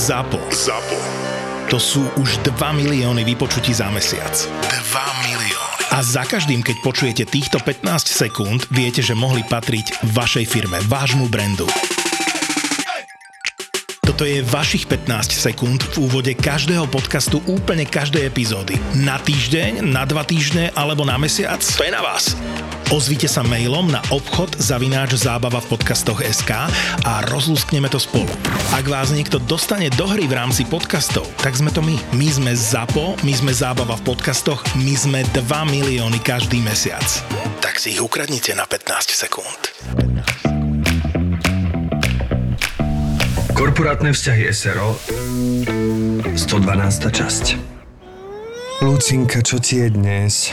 [0.00, 0.40] ZAPO.
[0.48, 0.96] ZAPO.
[1.68, 4.32] To sú už 2 milióny vypočutí za mesiac.
[4.32, 5.92] 2 milióny.
[5.92, 11.28] A za každým, keď počujete týchto 15 sekúnd, viete, že mohli patriť vašej firme, vášmu
[11.28, 11.68] brandu.
[14.20, 18.76] Toto je vašich 15 sekúnd v úvode každého podcastu úplne každej epizódy.
[18.92, 21.56] Na týždeň, na dva týždne alebo na mesiac?
[21.56, 22.36] To je na vás.
[22.92, 26.68] Ozvite sa mailom na obchod zavináč zábava v podcastoch SK
[27.08, 28.28] a rozlúskneme to spolu.
[28.76, 31.96] Ak vás niekto dostane do hry v rámci podcastov, tak sme to my.
[32.12, 37.08] My sme ZAPO, my sme zábava v podcastoch, my sme 2 milióny každý mesiac.
[37.64, 39.72] Tak si ich ukradnite na 15 sekúnd.
[43.60, 44.96] Korporátne vzťahy SRO
[46.32, 46.32] 112.
[47.12, 47.44] časť
[48.80, 50.48] Lucinka, čo ti je dnes?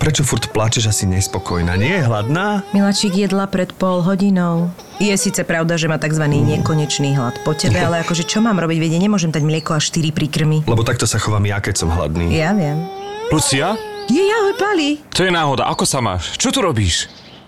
[0.00, 1.76] Prečo furt plačeš asi nespokojná?
[1.76, 2.64] Nie je hladná?
[2.72, 4.72] Milačík jedla pred pol hodinou.
[4.96, 6.24] Je síce pravda, že má tzv.
[6.24, 8.80] nekonečný hlad po tebe, ale akože čo mám robiť?
[8.80, 10.64] Vedie, nemôžem dať mlieko a 4 príkrmy.
[10.64, 12.32] Lebo takto sa chovám ja, keď som hladný.
[12.32, 12.88] Ja viem.
[13.28, 13.76] Lucia?
[14.08, 15.04] Je, ahoj, Pali.
[15.12, 16.32] To je náhoda, ako sa máš?
[16.40, 17.04] Čo tu robíš?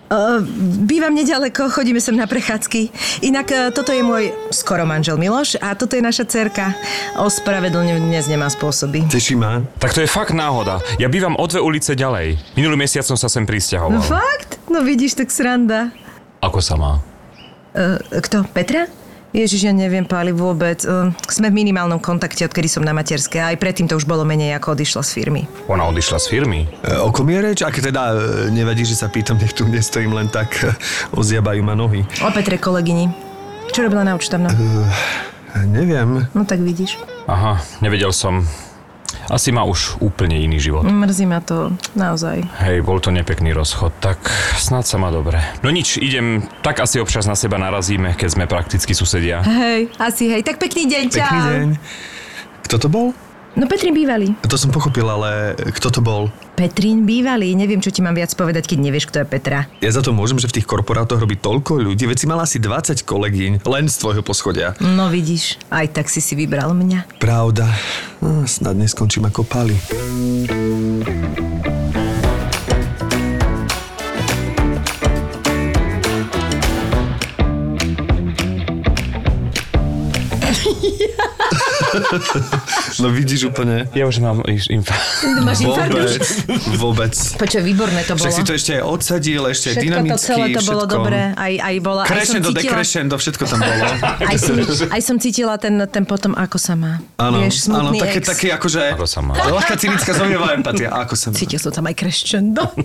[0.09, 0.41] Uh,
[0.89, 2.89] bývam nedaleko, chodíme sem na prechádzky.
[3.21, 6.73] Inak uh, toto je môj skoro manžel Miloš a toto je naša cerka.
[7.13, 9.05] Ospravedlňujem, dnes nemá spôsoby.
[9.05, 9.61] Teší ma.
[9.77, 10.81] Tak to je fakt náhoda.
[10.97, 12.41] Ja bývam o dve ulice ďalej.
[12.57, 14.01] Minulý mesiac som sa sem No pristahoval.
[14.01, 14.57] fakt?
[14.65, 15.93] No vidíš, tak sranda.
[16.41, 16.97] Ako sa má?
[17.77, 18.49] Uh, kto?
[18.49, 18.89] Petra?
[19.29, 20.81] Ježiš, ja neviem, Páli, vôbec.
[20.89, 23.53] Uh, sme v minimálnom kontakte, odkedy som na materskej.
[23.53, 25.41] Aj predtým to už bolo menej, ako odišla z firmy.
[25.69, 26.65] Ona odišla z firmy.
[26.81, 27.61] E, o kom je reč?
[27.61, 30.73] Ak teda e, nevadí, že sa pýtam, nech tu nestojím len tak, e,
[31.13, 32.09] ozjabajú ma nohy.
[32.25, 33.13] O Petre kolegyni.
[33.69, 34.49] Čo robila na účtovnom?
[34.49, 34.57] E,
[35.69, 36.25] neviem.
[36.33, 36.97] No tak vidíš.
[37.29, 38.41] Aha, nevedel som.
[39.29, 40.85] Asi má už úplne iný život.
[40.85, 42.41] Mrzí ma to, naozaj.
[42.65, 44.17] Hej, bol to nepekný rozchod, tak
[44.57, 45.37] snad sa má dobre.
[45.61, 49.41] No nič, idem, tak asi občas na seba narazíme, keď sme prakticky susedia.
[49.45, 50.41] Hej, asi hej.
[50.45, 51.21] Tak pekný deň, čau.
[51.21, 51.67] Pekný deň.
[52.69, 53.13] Kto to bol?
[53.57, 54.37] No Petrín bývalý.
[54.45, 56.29] To som pochopil, ale kto to bol?
[56.59, 57.55] Petrín bývalý.
[57.55, 59.71] Neviem, čo ti mám viac povedať, keď nevieš, kto je Petra.
[59.79, 62.59] Ja za to môžem, že v tých korporátoch robí toľko ľudí, veď si mala asi
[62.59, 64.75] 20 kolegyň, len z tvojho poschodia.
[64.83, 67.15] No vidíš, aj tak si si vybral mňa.
[67.15, 67.63] Pravda.
[68.19, 69.79] No, snad neskončím ako Pali.
[82.99, 83.87] No vidíš úplne.
[83.95, 84.95] Ja už mám iš- infa.
[85.41, 86.21] Máš Vôbec,
[86.75, 87.13] vôbec.
[87.37, 88.37] Počo, výborné to Však bolo.
[88.37, 90.95] si to ešte aj odsadil, ešte Všetko dynamicky, to celé to bolo všetko.
[90.95, 91.21] dobré.
[91.33, 93.85] Aj, aj bola, aj som Crescendo, cítila, decrescendo, všetko tam bolo.
[94.29, 94.55] aj som,
[94.89, 96.93] aj som cítila ten, ten potom, ako sa má.
[97.17, 98.81] Áno, áno, také, také akože...
[98.95, 99.33] Ako sa má.
[99.35, 100.89] Ľahká cynická zaujímavá empatia.
[100.91, 101.35] Ako sa má?
[101.37, 102.63] Cítil som tam aj crescendo.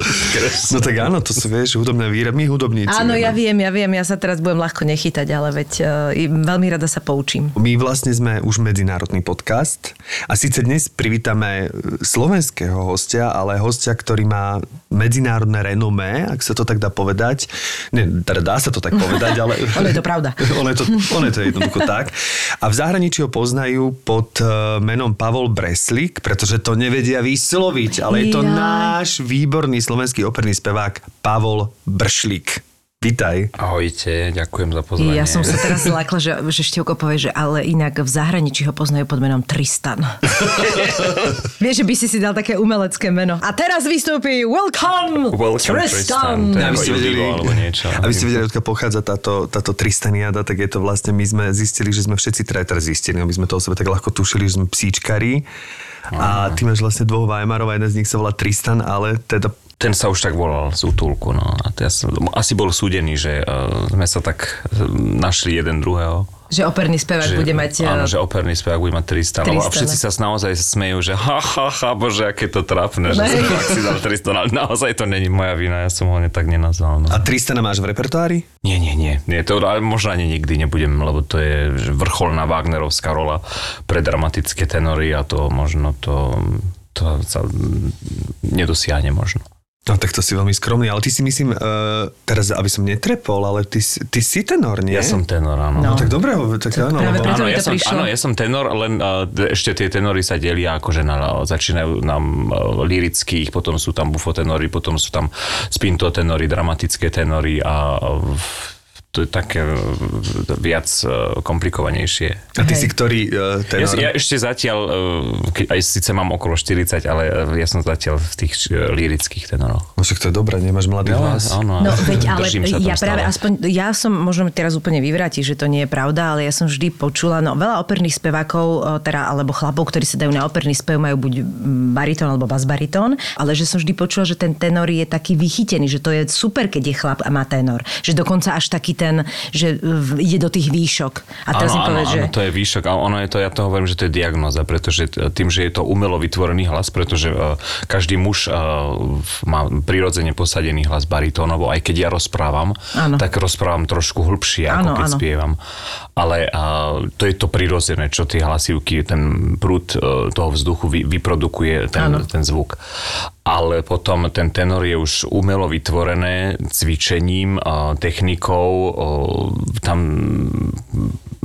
[0.72, 2.90] No tak áno, to sú, vieš, hudobné výroby, my hudobníci.
[2.90, 5.86] Áno, ja viem, ja viem, ja sa teraz budem ľahko nechytať, ale veď uh,
[6.26, 7.50] veľmi rada sa poučím.
[7.54, 8.58] My vlastne sme už
[8.94, 9.90] medzinárodný podcast
[10.30, 11.66] a síce dnes privítame
[11.98, 17.50] slovenského hostia, ale hostia, ktorý má medzinárodné renomé, ak sa to tak dá povedať.
[17.90, 19.58] Nie, teda dá sa to tak povedať, ale...
[19.82, 20.30] Ono je to pravda.
[20.62, 22.14] ono, je to, ono je to jednoducho tak.
[22.62, 28.22] A v zahraničí ho poznajú pod eh, menom Pavol Breslík, pretože to nevedia vysloviť, ale
[28.22, 32.73] je to náš výborný slovenský operný spevák Pavol Bršlík.
[33.04, 33.52] Vítaj.
[33.60, 35.12] Ahojte, ďakujem za pozvanie.
[35.12, 38.72] Ja som sa teraz zlákla, že, že Števko povie, že ale inak v zahraničí ho
[38.72, 40.00] poznajú pod menom Tristan.
[41.60, 43.36] Vieš, že by si si dal také umelecké meno.
[43.44, 46.56] A teraz vystúpi Welcome, Welcome, Tristan.
[46.56, 47.92] To je Aby ste vedeli, alebo niečo.
[47.92, 51.92] aby ste vedeli, odkiaľ pochádza táto, táto Tristaniada, tak je to vlastne, my sme zistili,
[51.92, 54.56] že sme všetci traja teraz zistili, aby sme to o sebe tak ľahko tušili, že
[54.56, 55.44] sme psíčkari.
[56.08, 59.52] A ty máš vlastne dvoch Weimarov a jeden z nich sa volá Tristan, ale teda
[59.78, 61.44] Ten sa už tak volal z útulku, no.
[61.44, 66.24] A ja som, asi bol súdený, že uh, sme sa tak uh, našli jeden druhého.
[66.54, 67.88] Že operný spevák bude mať...
[67.88, 69.48] Áno, eh, že operný spevák bude mať 300.
[69.48, 69.74] Lebo, a Tristana.
[69.74, 73.32] všetci sa naozaj smejú, že ha, ha, ha, bože, aké to trapné, že Ne.
[73.32, 76.46] som fakt si dal 300, ale naozaj to není moja vina, ja som ho tak
[76.46, 77.02] nenazval.
[77.02, 77.08] No.
[77.10, 78.38] A Tristana máš v repertoári?
[78.62, 82.44] Nie, nie, nie, nie, to ale možno ani nikdy nebudem, lebo to je že vrcholná
[82.46, 83.40] Wagnerovská rola
[83.88, 86.38] pre dramatické tenory a to možno to,
[86.92, 87.42] to sa
[88.44, 89.42] nedosiahne možno.
[89.84, 93.44] No tak to si veľmi skromný, ale ty si myslím, uh, teraz aby som netrepol,
[93.44, 94.96] ale ty, si- ty si tenor, nie?
[94.96, 95.78] Ja som tenor, áno.
[95.78, 96.96] No, tak dobre, tak áno.
[96.96, 99.88] práve lebo- preto áno, ja to som, áno, ja som tenor, len uh, ešte tie
[99.90, 105.12] tenory sa delia, akože na, začínajú nám uh, lirických, potom sú tam bufotenory, potom sú
[105.12, 105.28] tam
[105.68, 108.24] spintotenory, dramatické tenory a uh,
[109.14, 109.70] to je také e,
[110.58, 111.08] viac e,
[111.38, 112.28] komplikovanejšie.
[112.52, 112.80] A ty Hej.
[112.80, 113.94] si ktorý Ja, tenor?
[113.94, 114.78] ja ešte zatiaľ,
[115.54, 119.48] e, aj síce mám okolo 40, ale e, ja som zatiaľ v tých e, lirických
[119.48, 119.94] tenoroch.
[119.94, 121.48] No však to je dobré, nemáš mladý hlas.
[121.48, 122.46] áno, No veď ale
[122.80, 123.22] ja práve stále.
[123.24, 126.66] aspoň, ja som možno teraz úplne vyvráti, že to nie je pravda, ale ja som
[126.66, 128.66] vždy počula, no veľa operných spevákov,
[129.00, 131.32] teda, alebo chlapov, ktorí sa dajú na operný spev, majú buď
[131.92, 136.00] baritón alebo basbaritón, ale že som vždy počula, že ten tenor je taký vychytený, že
[136.00, 137.78] to je super, keď je chlap a má tenor.
[138.00, 139.16] Že dokonca až taký ten,
[139.52, 139.76] že
[140.16, 141.14] ide do tých výšok.
[141.44, 142.20] A teraz áno, mi áno, povedz, že...
[142.24, 144.62] áno, to je výšok a ono je to, ja to hovorím, že to je diagnoza,
[144.64, 148.96] pretože t- tým, že je to umelo vytvorený hlas, pretože uh, každý muž uh,
[149.44, 153.20] má prirodzene posadený hlas baritónovo, aj keď ja rozprávam, Áno.
[153.20, 155.16] tak rozprávam trošku hlbšie, ako Áno, keď áno.
[155.18, 155.52] spievam.
[156.14, 161.00] Ale uh, to je to prirodzené, čo tie hlasivky, ten prúd uh, toho vzduchu vy,
[161.04, 162.24] vyprodukuje ten, Áno.
[162.24, 162.78] ten zvuk.
[163.44, 167.60] Ale potom ten tenor je už umelo vytvorené cvičením,
[168.00, 168.68] technikou,
[169.84, 169.98] tam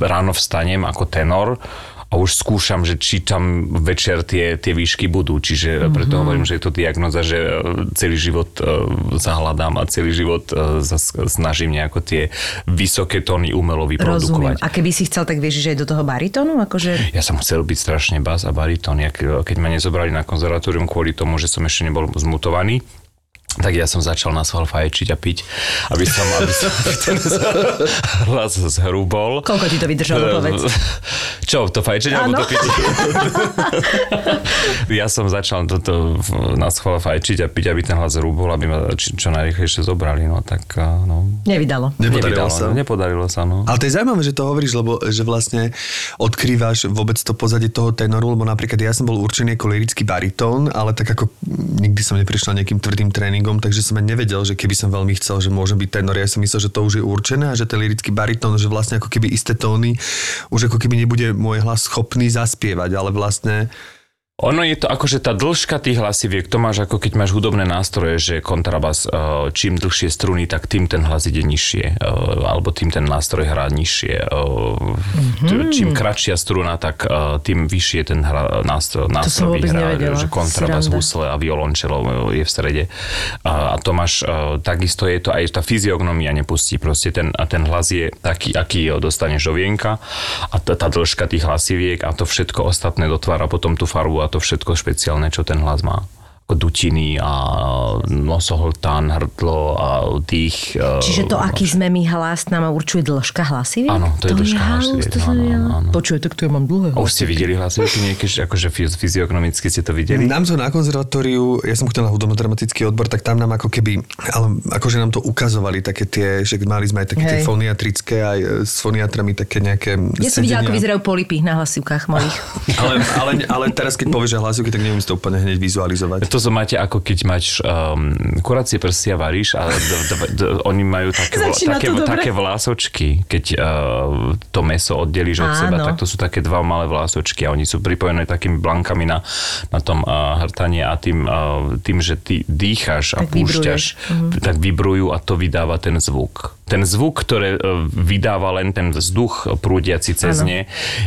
[0.00, 1.60] ráno vstanem ako tenor
[2.10, 5.38] a už skúšam, že či tam večer tie, tie výšky budú.
[5.38, 5.94] Čiže mm-hmm.
[5.94, 7.50] preto hovorím, že je to diagnoza, že e,
[7.94, 8.82] celý život uh,
[9.14, 10.98] zahľadám a celý život uh, sa
[11.30, 12.34] snažím nejako tie
[12.66, 13.94] vysoké tóny umelo Rozumiem.
[13.94, 14.54] vyprodukovať.
[14.58, 16.58] A keby si chcel, tak vieš, že aj do toho baritónu?
[16.58, 17.14] Akože...
[17.14, 18.98] Ja som chcel byť strašne bas a baritón.
[19.00, 22.82] Keď ma nezobrali na konzervatórium kvôli tomu, že som ešte nebol zmutovaný,
[23.58, 25.42] tak ja som začal na schvál fajčiť a piť,
[25.90, 27.16] aby som, aby som aby ten
[28.30, 29.42] hlas zhrubol.
[29.42, 30.70] Koľko ti to vydržalo, povedz?
[31.50, 32.62] Čo, to fajčenie alebo to piť?
[35.02, 36.22] ja som začal toto
[36.54, 40.30] na schvál fajčiť a piť, aby ten hlas zhrubol, aby ma či- čo najrychlejšie zobrali.
[40.30, 41.26] No tak, a, no.
[41.42, 41.90] Nevidalo.
[41.98, 42.70] Nepodarilo Nevydalo, sa.
[42.70, 43.66] Nepodarilo sa, no.
[43.66, 45.74] Ale to je zaujímavé, že to hovoríš, lebo že vlastne
[46.22, 50.70] odkrývaš vôbec to pozadie toho tenoru, lebo napríklad ja som bol určený ako lirický baritón,
[50.70, 51.26] ale tak ako
[51.82, 55.40] nikdy som neprišiel nejakým tvrdým tréningom, takže som aj nevedel, že keby som veľmi chcel,
[55.40, 56.16] že môžem byť tenor.
[56.16, 59.00] Ja som myslel, že to už je určené a že ten lirický baritón, že vlastne
[59.00, 59.96] ako keby isté tóny,
[60.52, 63.72] už ako keby nebude môj hlas schopný zaspievať, ale vlastne
[64.40, 68.16] Ono je to akože tá dĺžka tých hlasiviek, to máš ako keď máš hudobné nástroje,
[68.16, 69.12] že kontrabas, eh,
[69.52, 73.68] čím dlhšie struny, tak tým ten hlas ide nižšie, eh, alebo tým ten nástroj hrá
[73.68, 74.32] nižšie.
[74.32, 75.44] Mhm.
[75.44, 75.72] Mm-hmm.
[75.72, 77.04] Čím kratšia struna, tak
[77.42, 80.96] tým vyššie ten hra, nástroj, nástroj vyhrá, že kontrabas, Sranda.
[80.96, 82.84] husle a violončelo je v strede.
[83.44, 84.24] A, to máš,
[84.62, 88.98] takisto je to aj tá fyziognomia nepustí, proste ten, ten hlas je taký, aký ho
[89.02, 89.98] dostaneš do vienka
[90.50, 94.29] a tá, tá dĺžka tých hlasiviek a to všetko ostatné dotvára potom tú farbu a
[94.30, 96.06] to všetko špeciálne, čo ten hlas má
[96.50, 97.30] ako dutiny a
[98.10, 99.88] nosohltán, hrdlo a
[100.18, 100.74] dých.
[100.74, 103.86] eh, Čiže to, aký sme my hlas, nám určuje dĺžka hlasiviek?
[103.86, 105.54] Áno, to je dĺžka hlasiviek, to som áno, vedela.
[105.62, 105.88] áno, áno.
[105.94, 109.70] Počuj, tak to ja mám dlhé A už ste videli hlasivky že akože fyz- fyziognomicky
[109.70, 110.26] ste to videli?
[110.26, 114.02] Nám to na konzervatóriu, ja som chodil na hudobno-dramatický odbor, tak tam nám ako keby,
[114.34, 117.46] ale akože nám to ukazovali také tie, že mali sme aj také tie Hej.
[117.46, 120.78] foniatrické, aj e, s foniatrami také nejaké Ja som videla, ako sedenia.
[120.82, 122.34] vyzerajú polipy na hlasivkách mojich.
[122.82, 126.26] ale, ale, ale teraz, keď povieš, že hlasivky, tak neviem si to úplne hneď vizualizovať.
[126.26, 130.82] To so máte ako keď máš um, kuracie prstia varíš a d, d, d, oni
[130.82, 133.08] majú také, Začína také, to také vlásočky.
[133.28, 135.60] Keď uh, to meso oddelíš od Áno.
[135.60, 139.20] seba, tak to sú také dva malé vlásočky a oni sú pripojené takými blankami na,
[139.68, 143.82] na tom uh, hrtanie a tým, uh, tým, že ty dýcháš a Tak púšťaš,
[144.40, 146.56] tak vibrujú a to vydáva ten zvuk.
[146.70, 150.48] Ten zvuk, ktoré uh, vydáva len ten vzduch prúdiaci cez Áno.
[150.48, 150.60] ne,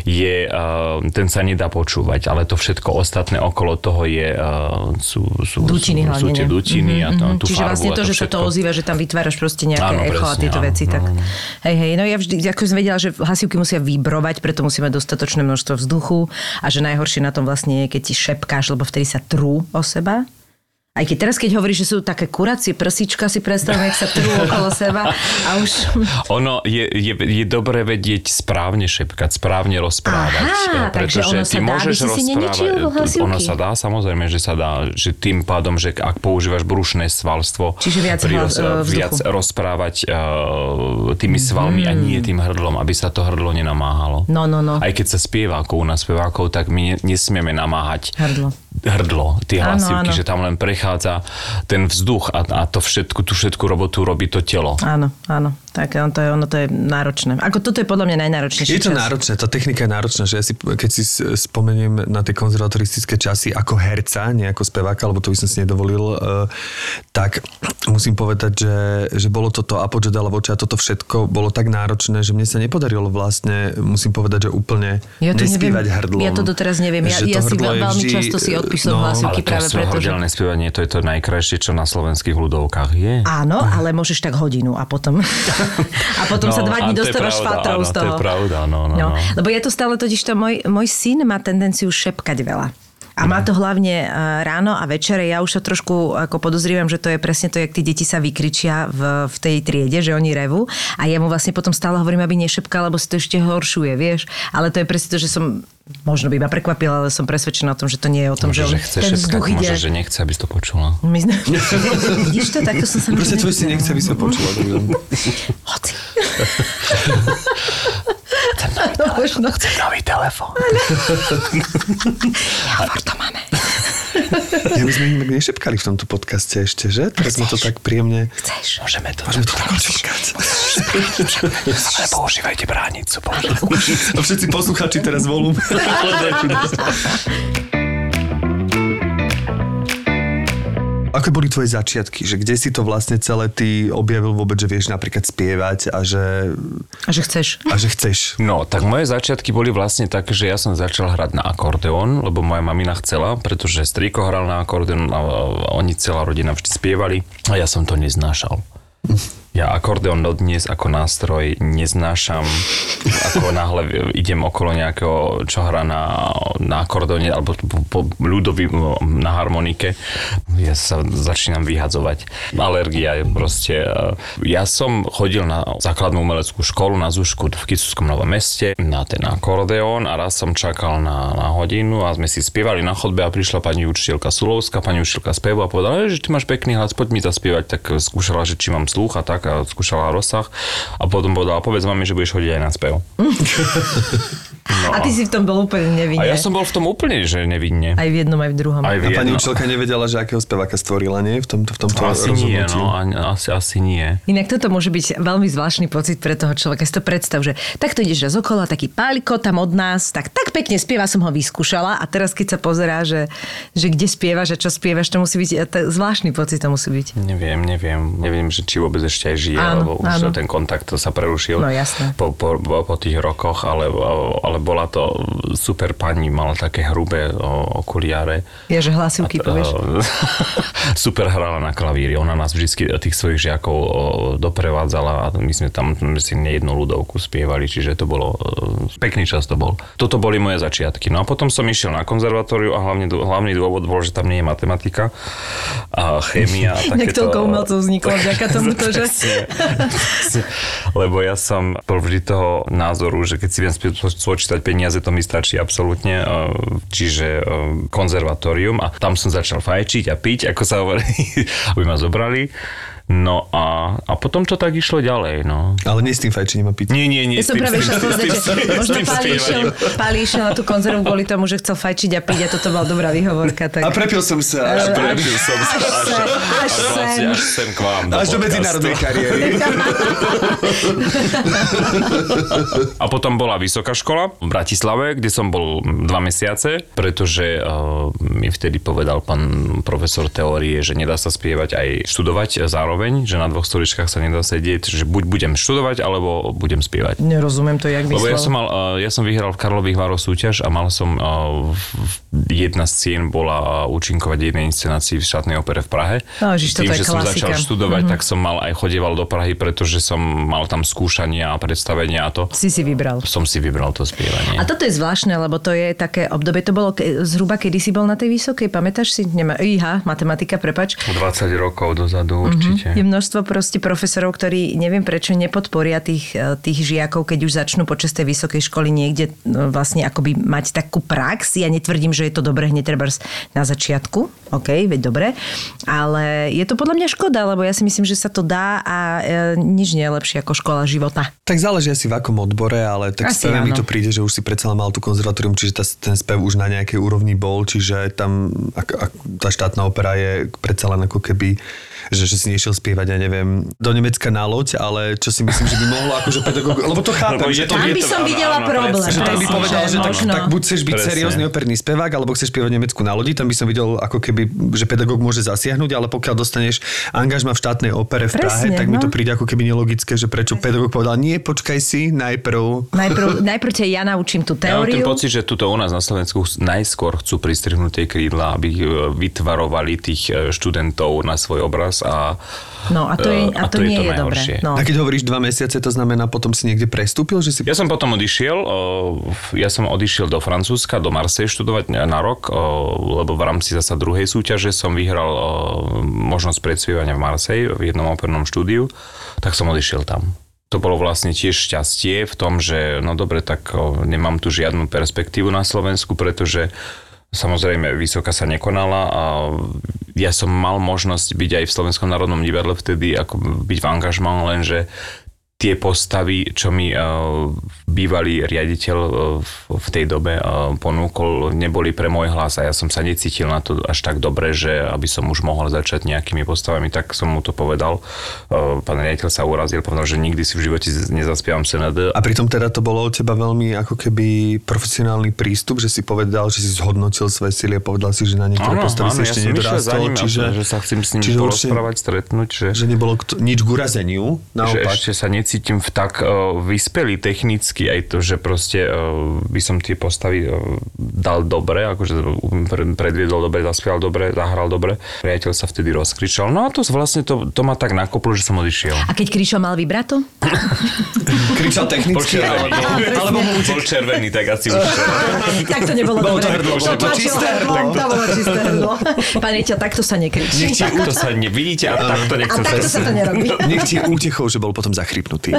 [0.04, 5.23] je, uh, ten sa nedá počúvať, ale to všetko ostatné okolo toho je, uh, sú,
[5.44, 6.52] sú, Dutiny sú, sú tie nie?
[6.52, 8.98] dutiny a to, tú Čiže farbu vlastne a to, že sa to ozýva, že tam
[9.00, 10.84] vytváraš proste nejaké Áno, echo a presne, tieto áno, veci.
[10.86, 11.22] Tak, áno.
[11.66, 15.00] hej, hej, no ja vždy, ako som vedela, že hlasivky musia vybrovať, preto musí mať
[15.00, 16.20] dostatočné množstvo vzduchu
[16.60, 19.82] a že najhoršie na tom vlastne je, keď ti šepkáš, lebo vtedy sa trú o
[19.82, 20.28] seba.
[20.94, 24.30] Aj keď teraz, keď hovoríš, že sú také kuracie prsíčka, si predstavujem, jak sa trú
[24.46, 25.10] okolo seba
[25.50, 25.90] a už...
[26.30, 30.46] Ono je, je, je dobré vedieť správne šepkať, správne rozprávať.
[30.46, 33.26] Aha, eh, takže ono sa dá, aby si si neničil hlasivky.
[33.26, 34.86] Ono sa dá, samozrejme, že sa dá.
[34.94, 38.94] Že tým pádom, že ak používaš brušné svalstvo, Čiže viac pri vzduchu.
[38.94, 44.30] viac rozprávať uh, tými svalmi a nie tým hrdlom, aby sa to hrdlo nenamáhalo.
[44.30, 44.78] No, no, no.
[44.78, 48.54] Aj keď sa spieva ako u nás spevákov, tak my ne, nesmieme namáhať Hrdlo.
[48.82, 50.18] Hrdlo, tie Áno, hlasivky, áno.
[50.18, 51.22] že tam len prechádza
[51.70, 54.76] ten vzduch a, a to všetku, tú všetku robotu robí to telo.
[54.82, 55.54] Áno, áno.
[55.74, 57.42] Tak on to je, ono to je náročné.
[57.42, 58.78] Ako toto je podľa mňa najnáročnejšie.
[58.78, 59.02] Je to čas.
[59.02, 61.02] náročné, tá technika je náročná, že ja si, keď si
[61.34, 65.66] spomeniem na tie konzervatoristické časy ako herca, nie ako speváka, lebo to by som si
[65.66, 66.46] nedovolil, uh,
[67.10, 67.42] tak
[67.90, 68.78] musím povedať, že,
[69.18, 72.62] že bolo toto Apogee dala voči a toto všetko bolo tak náročné, že mne sa
[72.62, 75.98] nepodarilo vlastne, musím povedať, že úplne Ja to nespívať neviem.
[75.98, 76.22] hrdlom.
[76.22, 77.10] Ja to doteraz neviem.
[77.10, 79.42] Ja- ja si veľmi vždy, často si odpisujem no, hlasivky.
[79.42, 83.14] Práve preto, že- spievanie, to je to najkrajšie, čo na slovenských ľudovkách je.
[83.26, 85.18] Áno, ale môžeš tak hodinu a potom...
[86.22, 88.08] A potom No, sa dva dní to dostávaš pravda, fatrov áno, z to toho.
[88.08, 89.08] je pravda, no, no, no.
[89.34, 92.68] Lebo je to stále totiž to, môj, môj syn má tendenciu šepkať veľa.
[93.14, 94.10] A má to hlavne eh,
[94.42, 95.30] ráno a večere.
[95.30, 98.18] Ja už to trošku ako podozrievam, že to je presne to, jak tí deti sa
[98.18, 100.66] vykričia v, v tej triede, že oni revú.
[100.98, 104.26] A ja mu vlastne potom stále hovorím, aby nešepkal, lebo si to ešte horšuje, vieš.
[104.50, 105.62] Ale to je presne to, že som,
[106.08, 108.50] možno by ma prekvapila, ale som presvedčená o tom, že to nie je o tom,
[108.56, 109.58] Môže, že, že chce ten šepkať, vzduch ide.
[109.60, 110.88] môže, že nechce, aby si to počula.
[111.04, 111.34] My sme...
[112.32, 114.50] Vidíš to, takto som sa Proste to tvoj si nechce, aby sa počula.
[115.68, 115.92] Hoci.
[118.74, 119.50] No, Možno.
[119.80, 120.54] Nový telefón.
[122.78, 123.40] Hovor to máme.
[124.80, 127.10] Ja by sme im nešepkali v tomto podcaste ešte, že?
[127.14, 128.30] Teraz sme to tak príjemne...
[128.42, 128.82] Chceš?
[128.86, 129.26] Môžeme to.
[129.28, 130.24] Môžeme to tak odšepkať.
[131.98, 133.18] Ale používajte bránicu.
[133.24, 135.54] A všetci posluchači teraz volú.
[141.14, 142.26] Aké boli tvoje začiatky?
[142.26, 146.58] Že kde si to vlastne celé ty objavil vôbec, že vieš napríklad spievať a že,
[147.06, 147.48] A že chceš?
[147.70, 148.18] a že chceš?
[148.42, 152.42] No, tak moje začiatky boli vlastne také, že ja som začal hrať na akordeón, lebo
[152.42, 157.18] moja mamina chcela, pretože strýko hral na akordeón a a oni celá rodina vždy spievali
[157.48, 158.60] a ja som to neznášal.
[159.54, 162.42] Ja akordeón dodnes ako nástroj neznášam,
[163.30, 168.74] ako náhle idem okolo nejakého, čo hrá na, na akordeóne alebo po, po ľudovi
[169.06, 169.94] na harmonike,
[170.58, 172.26] ja sa začínam vyhadzovať.
[172.58, 173.76] Alergia je proste...
[173.86, 179.06] eh, Ja som chodil na základnú umeleckú školu na Zušku v Kicuskom Novom meste na
[179.06, 183.22] ten akordeón a raz som čakal na, na hodinu a sme si spievali na chodbe
[183.22, 186.98] a prišla pani učiteľka Sulovská, pani učiteľka spevu a povedala, že ty máš pekný hlas,
[186.98, 190.48] poď mi zaspievať, tak skúšala, že či mám sluch a tak a skúšala rozsah
[190.98, 192.94] a potom povedala, povedz mami, že budeš chodiť aj na spev.
[194.64, 196.24] No, A ty si v tom bol úplne nevinne.
[196.24, 198.00] a ja som bol v tom úplne, že nevinne.
[198.00, 198.82] Aj v jednom, aj v druhom.
[198.84, 199.40] Aj A v pani jednom.
[199.40, 201.44] učiteľka nevedela, že akého speváka stvorila, nie?
[201.44, 202.96] V tomto, v tomto Asi nie, no,
[203.36, 204.20] asi, asi nie.
[204.24, 206.88] Inak toto môže byť veľmi zvláštny pocit pre toho človeka.
[206.88, 210.56] Si to predstav, že takto ideš raz okolo, taký páliko tam od nás, tak tak
[210.56, 213.28] pekne spieva, som ho vyskúšala a teraz keď sa pozerá, že,
[213.76, 217.20] že kde spievaš a čo spievaš, to musí byť, to, zvláštny pocit to musí byť.
[217.20, 218.16] Neviem, neviem.
[218.20, 220.34] Neviem, že či vôbec ešte aj žije, Áno, lebo už áno.
[220.34, 222.14] ten kontakt sa prerušil No, jasné.
[222.18, 223.88] Po, po, po tých rokoch, ale,
[224.44, 225.14] ale bola to
[225.54, 227.30] super pani, mala také hrubé
[227.74, 228.44] okuliare.
[228.68, 229.70] Je, že hlasivky, povieš.
[231.06, 232.18] super hrala na klavíri.
[232.18, 233.78] Ona nás vždy tých svojich žiakov
[234.40, 239.46] doprevádzala a my sme tam si nejednu ľudovku spievali, čiže to bolo e, pekný čas
[239.50, 239.76] to bol.
[239.98, 241.12] Toto boli moje začiatky.
[241.12, 244.40] No a potom som išiel na konzervatóriu a hlavne, hlavný dôvod bol, že tam nie
[244.42, 245.10] je matematika
[245.94, 247.30] a chémia a takéto.
[247.44, 249.06] umelcov vzniklo vďaka tomuto, že?
[249.24, 250.42] Presne.
[250.94, 255.24] Lebo ja som bol vždy toho názoru, že keď si viem spočítať peniaze, to mi
[255.24, 256.22] stačí absolútne.
[256.22, 256.26] e,
[256.94, 257.42] Čiže e,
[257.90, 261.06] konzervatórium a tam som začal fajčiť a piť, ako sa hovorí,
[261.74, 262.52] aby ma zobrali.
[263.12, 265.76] No a, a potom to tak išlo ďalej, no.
[265.84, 266.88] Ale nie s tým fajčením a piť.
[266.96, 267.44] Nie, nie, nie.
[267.44, 268.96] Ja som práve išla povedať, že možno
[270.00, 272.88] Pali išiel, na tú konzervu kvôli tomu, že chcel fajčiť a piť a toto bola
[272.88, 273.68] dobrá výhovorka.
[273.68, 273.84] Tak...
[273.84, 274.80] A prepil som sa.
[274.80, 275.78] Až, Až- prepil som sa.
[275.84, 276.28] až sem,
[276.64, 277.28] až sem.
[277.28, 279.60] Až sem k vám do Až do medzinárodnej kariéry.
[283.04, 288.48] A potom bola vysoká škola v Bratislave, kde som bol dva mesiace, pretože uh, mi
[288.48, 292.93] vtedy povedal pán profesor teórie, že nedá sa spievať aj študovať zároveň,
[293.24, 297.18] že na dvoch stoličkách sa nedá sedieť, že buď budem študovať, alebo budem spievať.
[297.18, 298.54] Nerozumiem to, jak Lebo ja som, myslel.
[298.54, 301.18] mal, uh, ja som vyhral v Karlových Vároch súťaž a mal som,
[301.74, 302.18] v-
[302.50, 306.16] jedna z cien bola uh, účinkovať jednej inscenácii v štátnej opere v Prahe.
[306.40, 307.50] No, Ježiš, Tým, že som klasika.
[307.50, 308.14] začal študovať, mm-hmm.
[308.14, 312.30] tak som mal aj chodieval do Prahy, pretože som mal tam skúšania a predstavenia a
[312.30, 313.24] to Si si vybral.
[313.24, 314.58] som si vybral to spievanie.
[314.58, 317.90] A toto je zvláštne, lebo to je také obdobie, to bolo ke, zhruba kedy si
[317.90, 319.22] bol na tej vysokej, pamätáš si?
[319.24, 321.00] Nemá, iha, matematika, prepač.
[321.00, 321.16] 20
[321.56, 322.83] rokov dozadu určite.
[322.92, 327.84] Je množstvo proste profesorov, ktorí neviem prečo nepodporia tých, e, tých žiakov, keď už začnú
[327.88, 331.56] počas tej vysokej školy niekde no, vlastne akoby mať takú prax.
[331.56, 333.08] Ja netvrdím, že je to dobré hneď treba
[333.56, 335.28] na začiatku, OK, veď dobre,
[335.88, 338.98] ale je to podľa mňa škoda, lebo ja si myslím, že sa to dá a
[339.20, 339.22] e,
[339.60, 341.32] nič nie je lepšie ako škola života.
[341.48, 344.32] Tak záleží asi v akom odbore, ale tak Asi spev mi to príde, že už
[344.32, 348.12] si predsa mal tú konzervatórium, čiže tá, ten spev už na nejakej úrovni bol, čiže
[348.16, 351.60] tam ak, ak, tá štátna opera je predsa len ako keby
[352.12, 355.66] že, že si nešiel spievať, ja neviem, do Nemecka na loď, ale čo si myslím,
[355.66, 358.10] že by mohlo akože pedagóg, lebo to chápem, Lebo že to to- Tam by, to-
[358.10, 358.92] som áno, videla áno, problém.
[358.94, 359.12] presne.
[359.12, 360.32] že tam by povedal, že tak, možno.
[360.32, 361.10] tak buď chceš byť Presne.
[361.10, 364.18] seriózny operný spevák, alebo chceš spievať v Nemecku na lodi, tam by som videl ako
[364.20, 364.42] keby,
[364.74, 366.76] že pedagóg môže zasiahnuť, ale pokiaľ dostaneš
[367.12, 369.14] angažma v štátnej opere v Prahe, Presne, tak mi to no.
[369.14, 373.86] príde ako keby nelogické, že prečo pedagóg povedal, nie, počkaj si, najprv Najprv, najprv ťa
[373.88, 375.06] ja naučím tú Ja mám ten teóriu.
[375.06, 378.82] pocit, že tuto u nás na Slovensku najskôr chcú pristrihnúť tie krídla, aby e,
[379.14, 382.36] vytvarovali tých e, študentov na svoj obraz a
[382.92, 384.42] No a to, je, a to, nie je, je dobré.
[384.60, 384.76] No.
[384.76, 387.40] A keď hovoríš dva mesiace, to znamená potom si niekde prestúpil?
[387.40, 387.60] Že si...
[387.64, 388.58] Ja som potom odišiel,
[389.56, 392.52] ja som odišiel do Francúzska, do Marseille študovať na rok,
[393.00, 395.32] lebo v rámci zasa druhej súťaže som vyhral
[396.04, 398.92] možnosť predspievania v Marseille v jednom opernom štúdiu,
[399.40, 400.36] tak som odišiel tam
[400.74, 403.78] to bolo vlastne tiež šťastie v tom, že no dobre, tak
[404.10, 406.74] nemám tu žiadnu perspektívu na Slovensku, pretože
[407.34, 409.24] Samozrejme, vysoká sa nekonala a
[410.14, 414.46] ja som mal možnosť byť aj v Slovenskom národnom divadle vtedy, ako byť v angažmán,
[414.46, 414.86] lenže
[415.64, 417.48] tie postavy, čo mi uh,
[417.88, 419.40] bývalý riaditeľ uh,
[419.72, 423.64] v tej dobe uh, ponúkol, neboli pre môj hlas a ja som sa necítil na
[423.64, 427.40] to až tak dobre, že aby som už mohol začať nejakými postavami, tak som mu
[427.40, 428.04] to povedal.
[428.52, 432.12] Pán riaditeľ sa urazil, povedal, že nikdy si v živote nezaspievam SND.
[432.12, 436.52] A pritom teda to bolo od teba veľmi ako keby profesionálny prístup, že si povedal,
[436.52, 439.48] že si zhodnotil svoje sily a povedal si, že na niektoré postavy si ešte ja
[439.54, 440.12] nedorastol.
[440.12, 442.50] Čiže, že sa chcem s ním porozprávať, stretnúť.
[442.52, 445.00] Že, že nebolo nič k urazeniu, naopak.
[445.00, 449.38] Že ešte sa necítil cítim v tak uh, vyspelý technicky aj to, že proste uh,
[449.46, 450.58] by som tie postavy uh,
[450.98, 452.18] dal dobre, akože
[452.98, 454.98] predviedol dobre, zaspieval dobre, zahral dobre.
[455.22, 456.50] Priateľ sa vtedy rozkričal.
[456.50, 458.98] No a to vlastne to, to ma tak nakoplo, že som odišiel.
[459.06, 460.26] A keď kričal mal vibrato?
[461.62, 462.42] kričal technicky?
[462.42, 462.74] Alebo,
[463.14, 464.82] alebo mu bol červený, tak asi už
[465.74, 466.66] Tak to nebolo bolo dobre.
[466.66, 467.78] To hrdlo, to, to čisté hrdlo.
[467.94, 468.92] To bolo čisté hrdlo.
[469.38, 470.66] Pán Rieťa, takto sa nekričí.
[470.66, 473.48] Nech ti, to sa nevidíte a takto nechcem a takto sa to nerobí.
[473.70, 475.50] Nech ti útechou, že bol potom zachrypnutý minúty.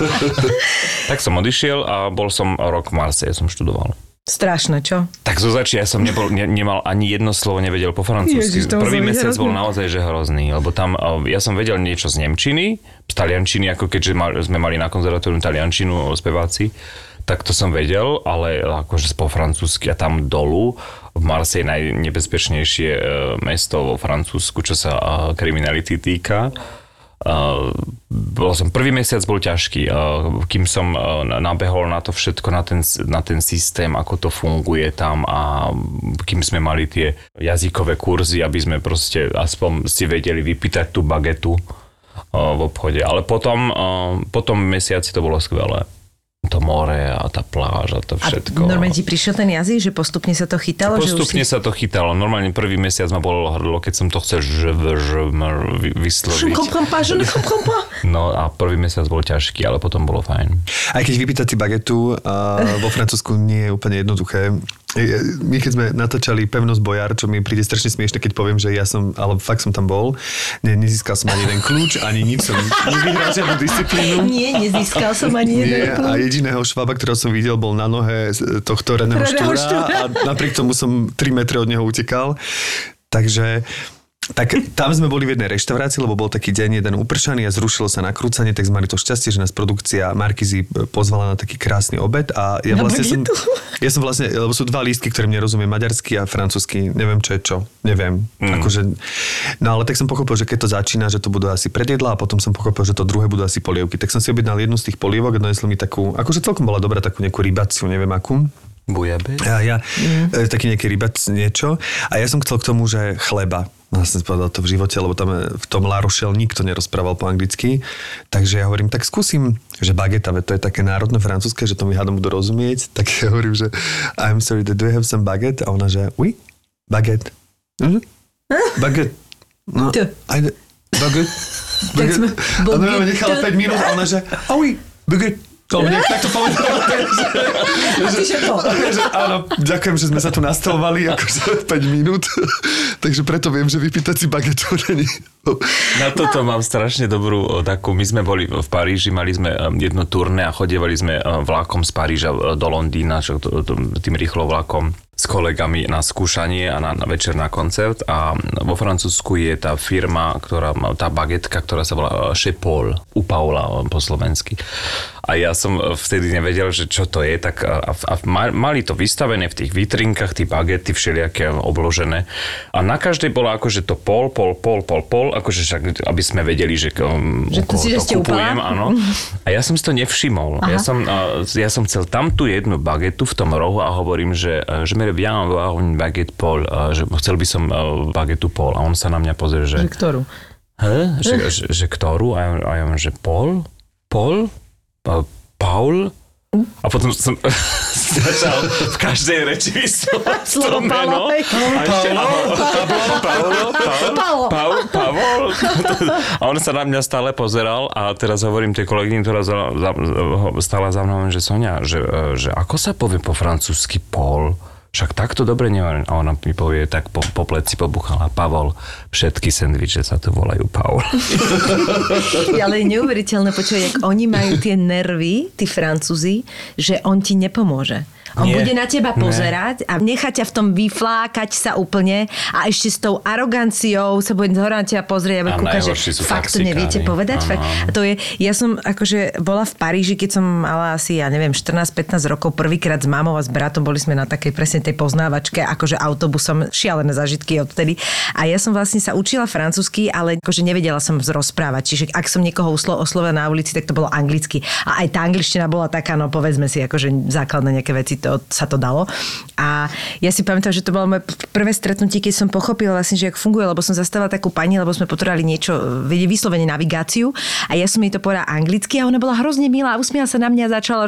[1.10, 3.96] tak som odišiel a bol som rok v Marseille, som študoval.
[4.28, 5.08] Strašné, čo?
[5.24, 8.68] Tak zo zači ja som nebol, ne, nemal ani jedno slovo, nevedel po francúzsky.
[8.68, 13.14] Prvý mesiac bol naozaj že hrozný, lebo tam ja som vedel niečo z Nemčiny, z
[13.16, 16.68] Taliančiny, ako keďže mal, sme mali na konzervatórium Taliančinu speváci,
[17.24, 20.76] tak to som vedel, ale akože po francúzsky a tam dolu
[21.16, 23.00] v Marseille najnebezpečnejšie e,
[23.42, 24.92] mesto vo Francúzsku, čo sa
[25.34, 26.54] kriminality týka
[27.20, 32.64] bol som, prvý mesiac bol ťažký, uh, kým som uh, nabehol na to všetko, na
[32.64, 35.68] ten, na ten systém, ako to funguje tam a
[36.24, 41.60] kým sme mali tie jazykové kurzy, aby sme proste aspoň si vedeli vypýtať tú bagetu
[42.30, 43.04] v obchode.
[43.04, 43.72] Ale potom,
[44.32, 45.84] potom mesiaci to bolo skvelé
[46.50, 48.66] to more a tá pláž a to všetko.
[48.66, 50.98] A normálne ti prišiel ten jazyk, že postupne sa to chytalo?
[50.98, 51.52] Postupne že si...
[51.54, 52.10] sa to chytalo.
[52.12, 55.30] Normálne prvý mesiac ma bolo hrdlo, keď som to chcel ž, ž,
[55.94, 56.42] vysloviť.
[58.02, 60.48] No a prvý mesiac bol ťažký, ale potom bolo fajn.
[60.98, 64.50] Aj keď vypýtať si bagetu a vo Francúzsku nie je úplne jednoduché.
[65.46, 68.82] My keď sme natáčali Pevnosť Bojar, čo mi príde strašne smiešne, keď poviem, že ja
[68.82, 70.18] som, ale fakt som tam bol,
[70.66, 72.58] ne, nezískal som ani jeden kľúč, ani nič som
[72.90, 74.26] nevyhral žiadnu disciplínu.
[74.26, 76.10] Nie, nezískal som ani jeden kľúč.
[76.10, 78.34] A jediného švába, ktorého som videl, bol na nohe
[78.66, 82.34] tohto Reného Štúra, Štúra a napriek tomu som 3 metre od neho utekal.
[83.14, 83.62] Takže
[84.34, 87.90] tak tam sme boli v jednej reštaurácii, lebo bol taký deň jeden upršaný a zrušilo
[87.90, 91.98] sa nakrúcanie, tak sme mali to šťastie, že nás produkcia Markizy pozvala na taký krásny
[91.98, 93.20] obed a ja vlastne som,
[93.84, 97.40] ja som vlastne, lebo sú dva lístky, ktorým nerozumiem, maďarsky a francúzsky, neviem čo je
[97.40, 98.24] čo, neviem.
[98.38, 98.60] Mm.
[98.60, 98.80] Akože,
[99.58, 102.20] no ale tak som pochopil, že keď to začína, že to budú asi predjedla a
[102.20, 103.98] potom som pochopil, že to druhé budú asi polievky.
[103.98, 106.78] Tak som si objednal jednu z tých polievok a donesli mi takú, akože celkom bola
[106.78, 108.46] dobrá takú nejakú rybaciu, neviem akú.
[108.92, 109.38] Bujabe?
[109.42, 110.50] Ja, ja mm.
[110.50, 111.80] taký nejaký rybac niečo.
[112.10, 113.70] A ja som chcel k tomu, že chleba.
[113.90, 117.82] Vlastne povedal to v živote, lebo tam v tom La Rochelle nikto nerozprával po anglicky.
[118.30, 121.98] Takže ja hovorím, tak skúsim, že bageta, to je také národné francúzske, že to mi
[121.98, 122.86] hádam budú rozumieť.
[123.00, 123.66] Tak ja hovorím, že
[124.14, 125.66] I'm sorry, do you have some baguette?
[125.66, 126.38] A ona, že oui,
[126.86, 127.34] baguette.
[127.82, 128.00] Mhm.
[128.78, 129.14] Baguette.
[129.66, 129.90] No,
[130.30, 130.38] I,
[130.94, 131.34] baguette.
[131.94, 132.30] Baguette.
[132.62, 134.78] A ona nechala 5 minút a ona, že oh oui,
[135.10, 135.49] baguette.
[135.70, 136.66] To mne takto povedal.
[138.10, 138.38] že, že,
[138.90, 142.26] že, áno, ďakujem, že sme sa tu nastavovali akože 5 minút.
[143.04, 145.06] Takže preto viem, že vypýtať si bagetu není.
[146.02, 147.94] Na toto mám strašne dobrú takú.
[147.94, 151.14] My sme boli v Paríži, mali sme jedno turné a chodievali sme
[151.46, 153.22] vlakom z Paríža do Londýna,
[154.02, 158.32] tým rýchlo vlakom s kolegami na skúšanie a na, na večer na koncert a
[158.64, 163.84] vo Francúzsku je tá firma, ktorá, tá bagetka, ktorá sa volá Chez Paul, u Paula
[163.92, 164.56] po slovensky.
[165.20, 168.14] A ja som vtedy nevedel, že čo to je, tak a, a
[168.50, 172.24] mali to vystavené v tých vitrinkách, tie bagety všelijaké obložené.
[172.72, 176.40] A na každej bolo akože to pol, pol, pol, pol, pol, akože však, aby sme
[176.40, 178.96] vedeli, že, um, že to, si, to kupujem, áno.
[179.44, 180.64] A ja som si to nevšimol.
[180.64, 181.04] Ja som,
[181.44, 185.09] ja som chcel tam tú jednu bagetu v tom rohu a hovorím, že, že mi
[185.12, 187.62] bien avoir une baguette Paul, že chcel by som
[188.10, 188.74] bagetu Paul.
[188.76, 189.82] A on sa na mňa pozrie, že...
[189.84, 190.20] Že ktorú?
[190.80, 190.98] He?
[191.20, 192.34] Že, že, že ktorú?
[192.34, 193.68] A ja, a ja že Paul?
[194.08, 194.48] Paul?
[195.60, 195.96] Paul?
[196.82, 197.38] A potom som
[198.18, 201.30] začal v každej reči vyslovať to meno.
[204.50, 205.54] Pavol.
[206.42, 209.90] A on sa na mňa stále pozeral a teraz hovorím tej kolegyni, ktorá za, za,
[210.58, 212.02] stála za mnou, že Sonia, že,
[212.34, 214.58] že ako sa povie po francúzsky Paul?
[214.90, 216.02] Však takto dobre nehovorím.
[216.10, 218.74] A ona mi povie, tak po, po pleci pobuchala Pavol.
[219.14, 220.98] Všetky sendviče sa tu volajú Paul.
[222.64, 226.42] Ale neuveriteľné počuť, jak oni majú tie nervy, tí francúzi,
[226.74, 228.02] že on ti nepomôže.
[228.38, 228.62] On Nie.
[228.62, 229.20] bude na teba Nie.
[229.22, 234.32] pozerať a nechá ťa v tom vyflákať sa úplne a ešte s tou aroganciou sa
[234.38, 237.42] bude zhora na teba pozrieť a bude kúkať, že fakt to neviete povedať.
[237.42, 237.62] Fakt.
[237.62, 241.50] A to je, ja som akože bola v Paríži, keď som mala asi, ja neviem,
[241.50, 245.64] 14-15 rokov, prvýkrát s mamou a s bratom boli sme na takej presne tej poznávačke,
[245.64, 247.96] akože autobusom, šialené zážitky odtedy.
[248.36, 251.82] A ja som vlastne sa učila francúzsky, ale akože nevedela som rozprávať.
[251.88, 254.60] Čiže ak som niekoho uslo- oslovila na ulici, tak to bolo anglicky.
[254.84, 258.68] A aj tá angličtina bola taká, no povedzme si, akože základné nejaké veci, to sa
[258.68, 259.08] to dalo.
[259.56, 259.88] A
[260.20, 263.40] ja si pamätám, že to bolo moje prvé stretnutie, keď som pochopila vlastne, že jak
[263.40, 267.32] funguje, lebo som zastavila takú pani, lebo sme potrebovali niečo, vedieť vyslovene navigáciu
[267.68, 270.36] a ja som jej to povedala anglicky a ona bola hrozne milá a usmiala sa
[270.36, 271.04] na mňa a začala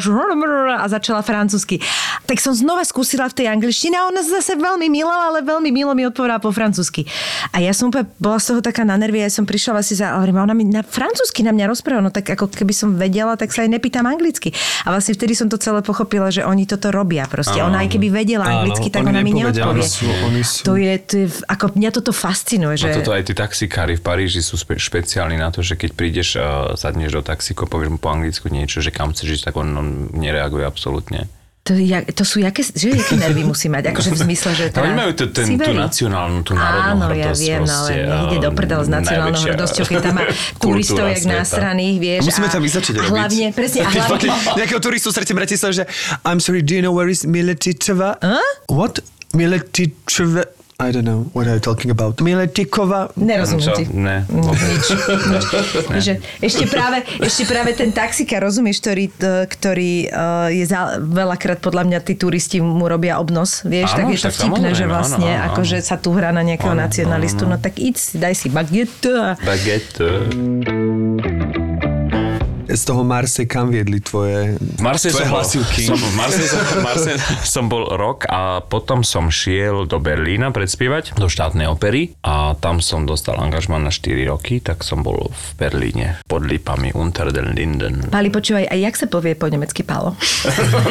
[0.80, 1.82] a začala francúzsky.
[2.24, 5.92] Tak som znova skúsila v tej angličtine a ona zase veľmi milá, ale veľmi milo
[5.92, 7.04] mi odpovedala po francúzsky.
[7.52, 10.16] A ja som úplne bola z toho taká na nervy, ja som prišla vlastne za,
[10.16, 13.50] hovorím, ona mi na francúzsky na mňa rozpráva, no tak ako keby som vedela, tak
[13.50, 14.54] sa aj nepýtam anglicky.
[14.86, 17.58] A vlastne vtedy som to celé pochopila, že oni toto robia proste.
[17.58, 19.82] Ona aj keby vedela Áno, anglicky, tak ona mi neodpovie.
[19.82, 20.06] sú-
[20.42, 22.88] sú- To je, to je, ako mňa toto fascinuje, že...
[22.88, 26.28] A toto aj tí taxikári v Paríži sú špe- špeciálni na to, že keď prídeš
[26.36, 29.68] a sadneš do taxíku, povieš mu po anglicku niečo, že kam chceš ísť, tak on,
[29.72, 31.26] on nereaguje absolútne.
[31.62, 33.94] To, jak- to sú jaké, že jaké nervy musí mať?
[33.94, 37.38] Akože v zmysle, že teda oni majú ten, tú nacionálnu, tú národnú Áno, ja hrdosť.
[37.38, 40.22] viem, no, ale proste, nejde a do prdele s nacionálnou hrdosťou, keď tam má
[40.62, 42.20] turistov jak násraných, vieš.
[42.26, 43.12] Musíme a, tam ísť začať a robiť.
[43.14, 45.84] hlavne, presne, a hlavne, nejakého turistu stretím Bratislave, že
[46.26, 48.18] I'm sorry, do you know where is Miletičova?
[48.66, 48.98] What?
[49.30, 50.42] Miletičova?
[50.82, 52.18] I don't know what are you talking about.
[52.18, 53.14] Miletikova?
[53.14, 53.84] Nerozumiem ti.
[53.94, 54.50] Ne, Mm.
[54.50, 55.44] Nič, nič.
[56.02, 61.58] Že ešte, práve, ešte práve ten taxika, rozumieš, ktorý, t- ktorý uh, je za, veľakrát
[61.58, 65.28] podľa mňa tí turisti mu robia obnos, vieš, Áno, tak je to vtipné, že vlastne
[65.28, 68.18] áno, áno, akože sa tu hrá na nejakého Áno, nacionalistu, áno, no tak íď si,
[68.18, 69.38] daj si baguette.
[69.38, 71.61] Baguette.
[72.72, 75.84] Z toho Marse kam viedli tvoje, V tvoje som, bol, hlasivky?
[75.84, 77.20] som, v Marseille som, v Marseille
[77.60, 82.80] som bol rok a potom som šiel do Berlína predspievať, do štátnej opery a tam
[82.80, 87.52] som dostal angažman na 4 roky, tak som bol v Berlíne pod lipami Unter den
[87.52, 88.08] Linden.
[88.08, 90.16] Pali, počúvaj, a jak sa povie po nemecky Pálo?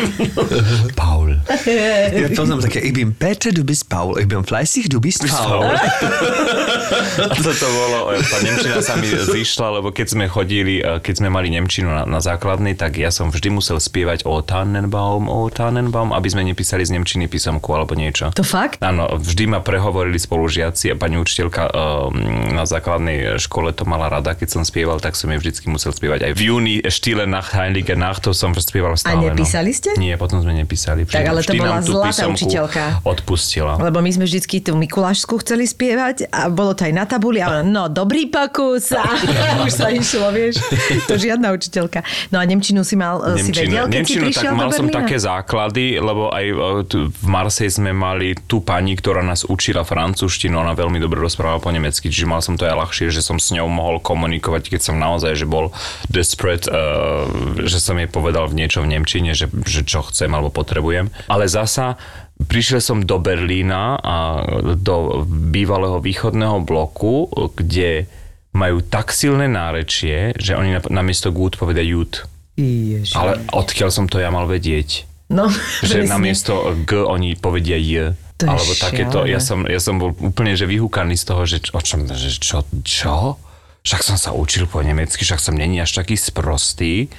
[1.02, 1.42] Paul.
[2.22, 5.66] Ja poznám také, ich bin Peter, du bist Paul, ich bin fleißig, du bist Paul.
[5.66, 11.30] A toto bolo, tá Nemčina sa mi zišla, lebo keď sme chodili, eh, keď sme
[11.34, 16.12] mali Nemčinu na, na základnej, tak ja som vždy musel spievať o Tannenbaum, o Tannenbaum,
[16.12, 18.36] aby sme nepísali z Nemčiny písomku alebo niečo.
[18.36, 18.84] To fakt?
[18.84, 22.12] Áno, vždy ma prehovorili spolužiaci a pani učiteľka um,
[22.52, 26.28] na základnej škole to mala rada, keď som spieval, tak som jej vždycky musel spievať.
[26.28, 29.32] Aj v júni Štile nach Heilige Nacht, to som spieval stále.
[29.32, 29.78] nepísali no.
[29.78, 29.90] ste?
[29.96, 31.08] Nie, potom sme nepísali.
[31.08, 33.06] Tak, ale to bola zlatá učiteľka.
[33.06, 33.78] Odpustila.
[33.80, 37.62] Lebo my sme vždycky tú Mikulášsku chceli spievať a bolo to aj na tabuli a
[37.62, 39.06] ona, no dobrý pokus a
[39.68, 40.58] už sa išlo, vieš.
[41.06, 42.02] To žiadna učiteľka.
[42.34, 45.22] No a Nemčinu si mal, eh, si vedel, keď Nemčinu, si tak mal som také
[45.22, 46.56] základy, lebo aj e,
[46.90, 51.62] tu v Marseille sme mali tú pani, ktorá nás učila francúzštinu, ona veľmi dobre rozprávala
[51.62, 54.82] po nemecky, čiže mal som to aj ľahšie, že som s ňou mohol komunikovať, keď
[54.82, 55.70] som naozaj, že bol
[56.10, 57.30] desperate, uh,
[57.62, 61.14] že som jej povedal v niečo v Nemčine, že, že čo chcem alebo potrebujem.
[61.30, 62.02] Ale zasa
[62.42, 64.16] Prišiel som do Berlína a
[64.74, 68.10] do bývalého východného bloku, kde
[68.52, 71.84] majú tak silné nárečie, že oni na- namiesto good povedia.
[72.60, 73.16] Ježiš.
[73.16, 75.08] Ale odkiaľ som to ja mal vedieť?
[75.32, 75.48] No,
[75.88, 76.12] Že presne.
[76.12, 78.14] namiesto G oni povedia J.
[78.38, 79.24] To alebo takéto.
[79.24, 82.66] Ja som, ja som bol úplne že vyhúkaný z toho, že, o čom, že čo,
[82.84, 83.38] čo?
[83.82, 87.10] Však som sa učil po nemecky, však som není až taký sprostý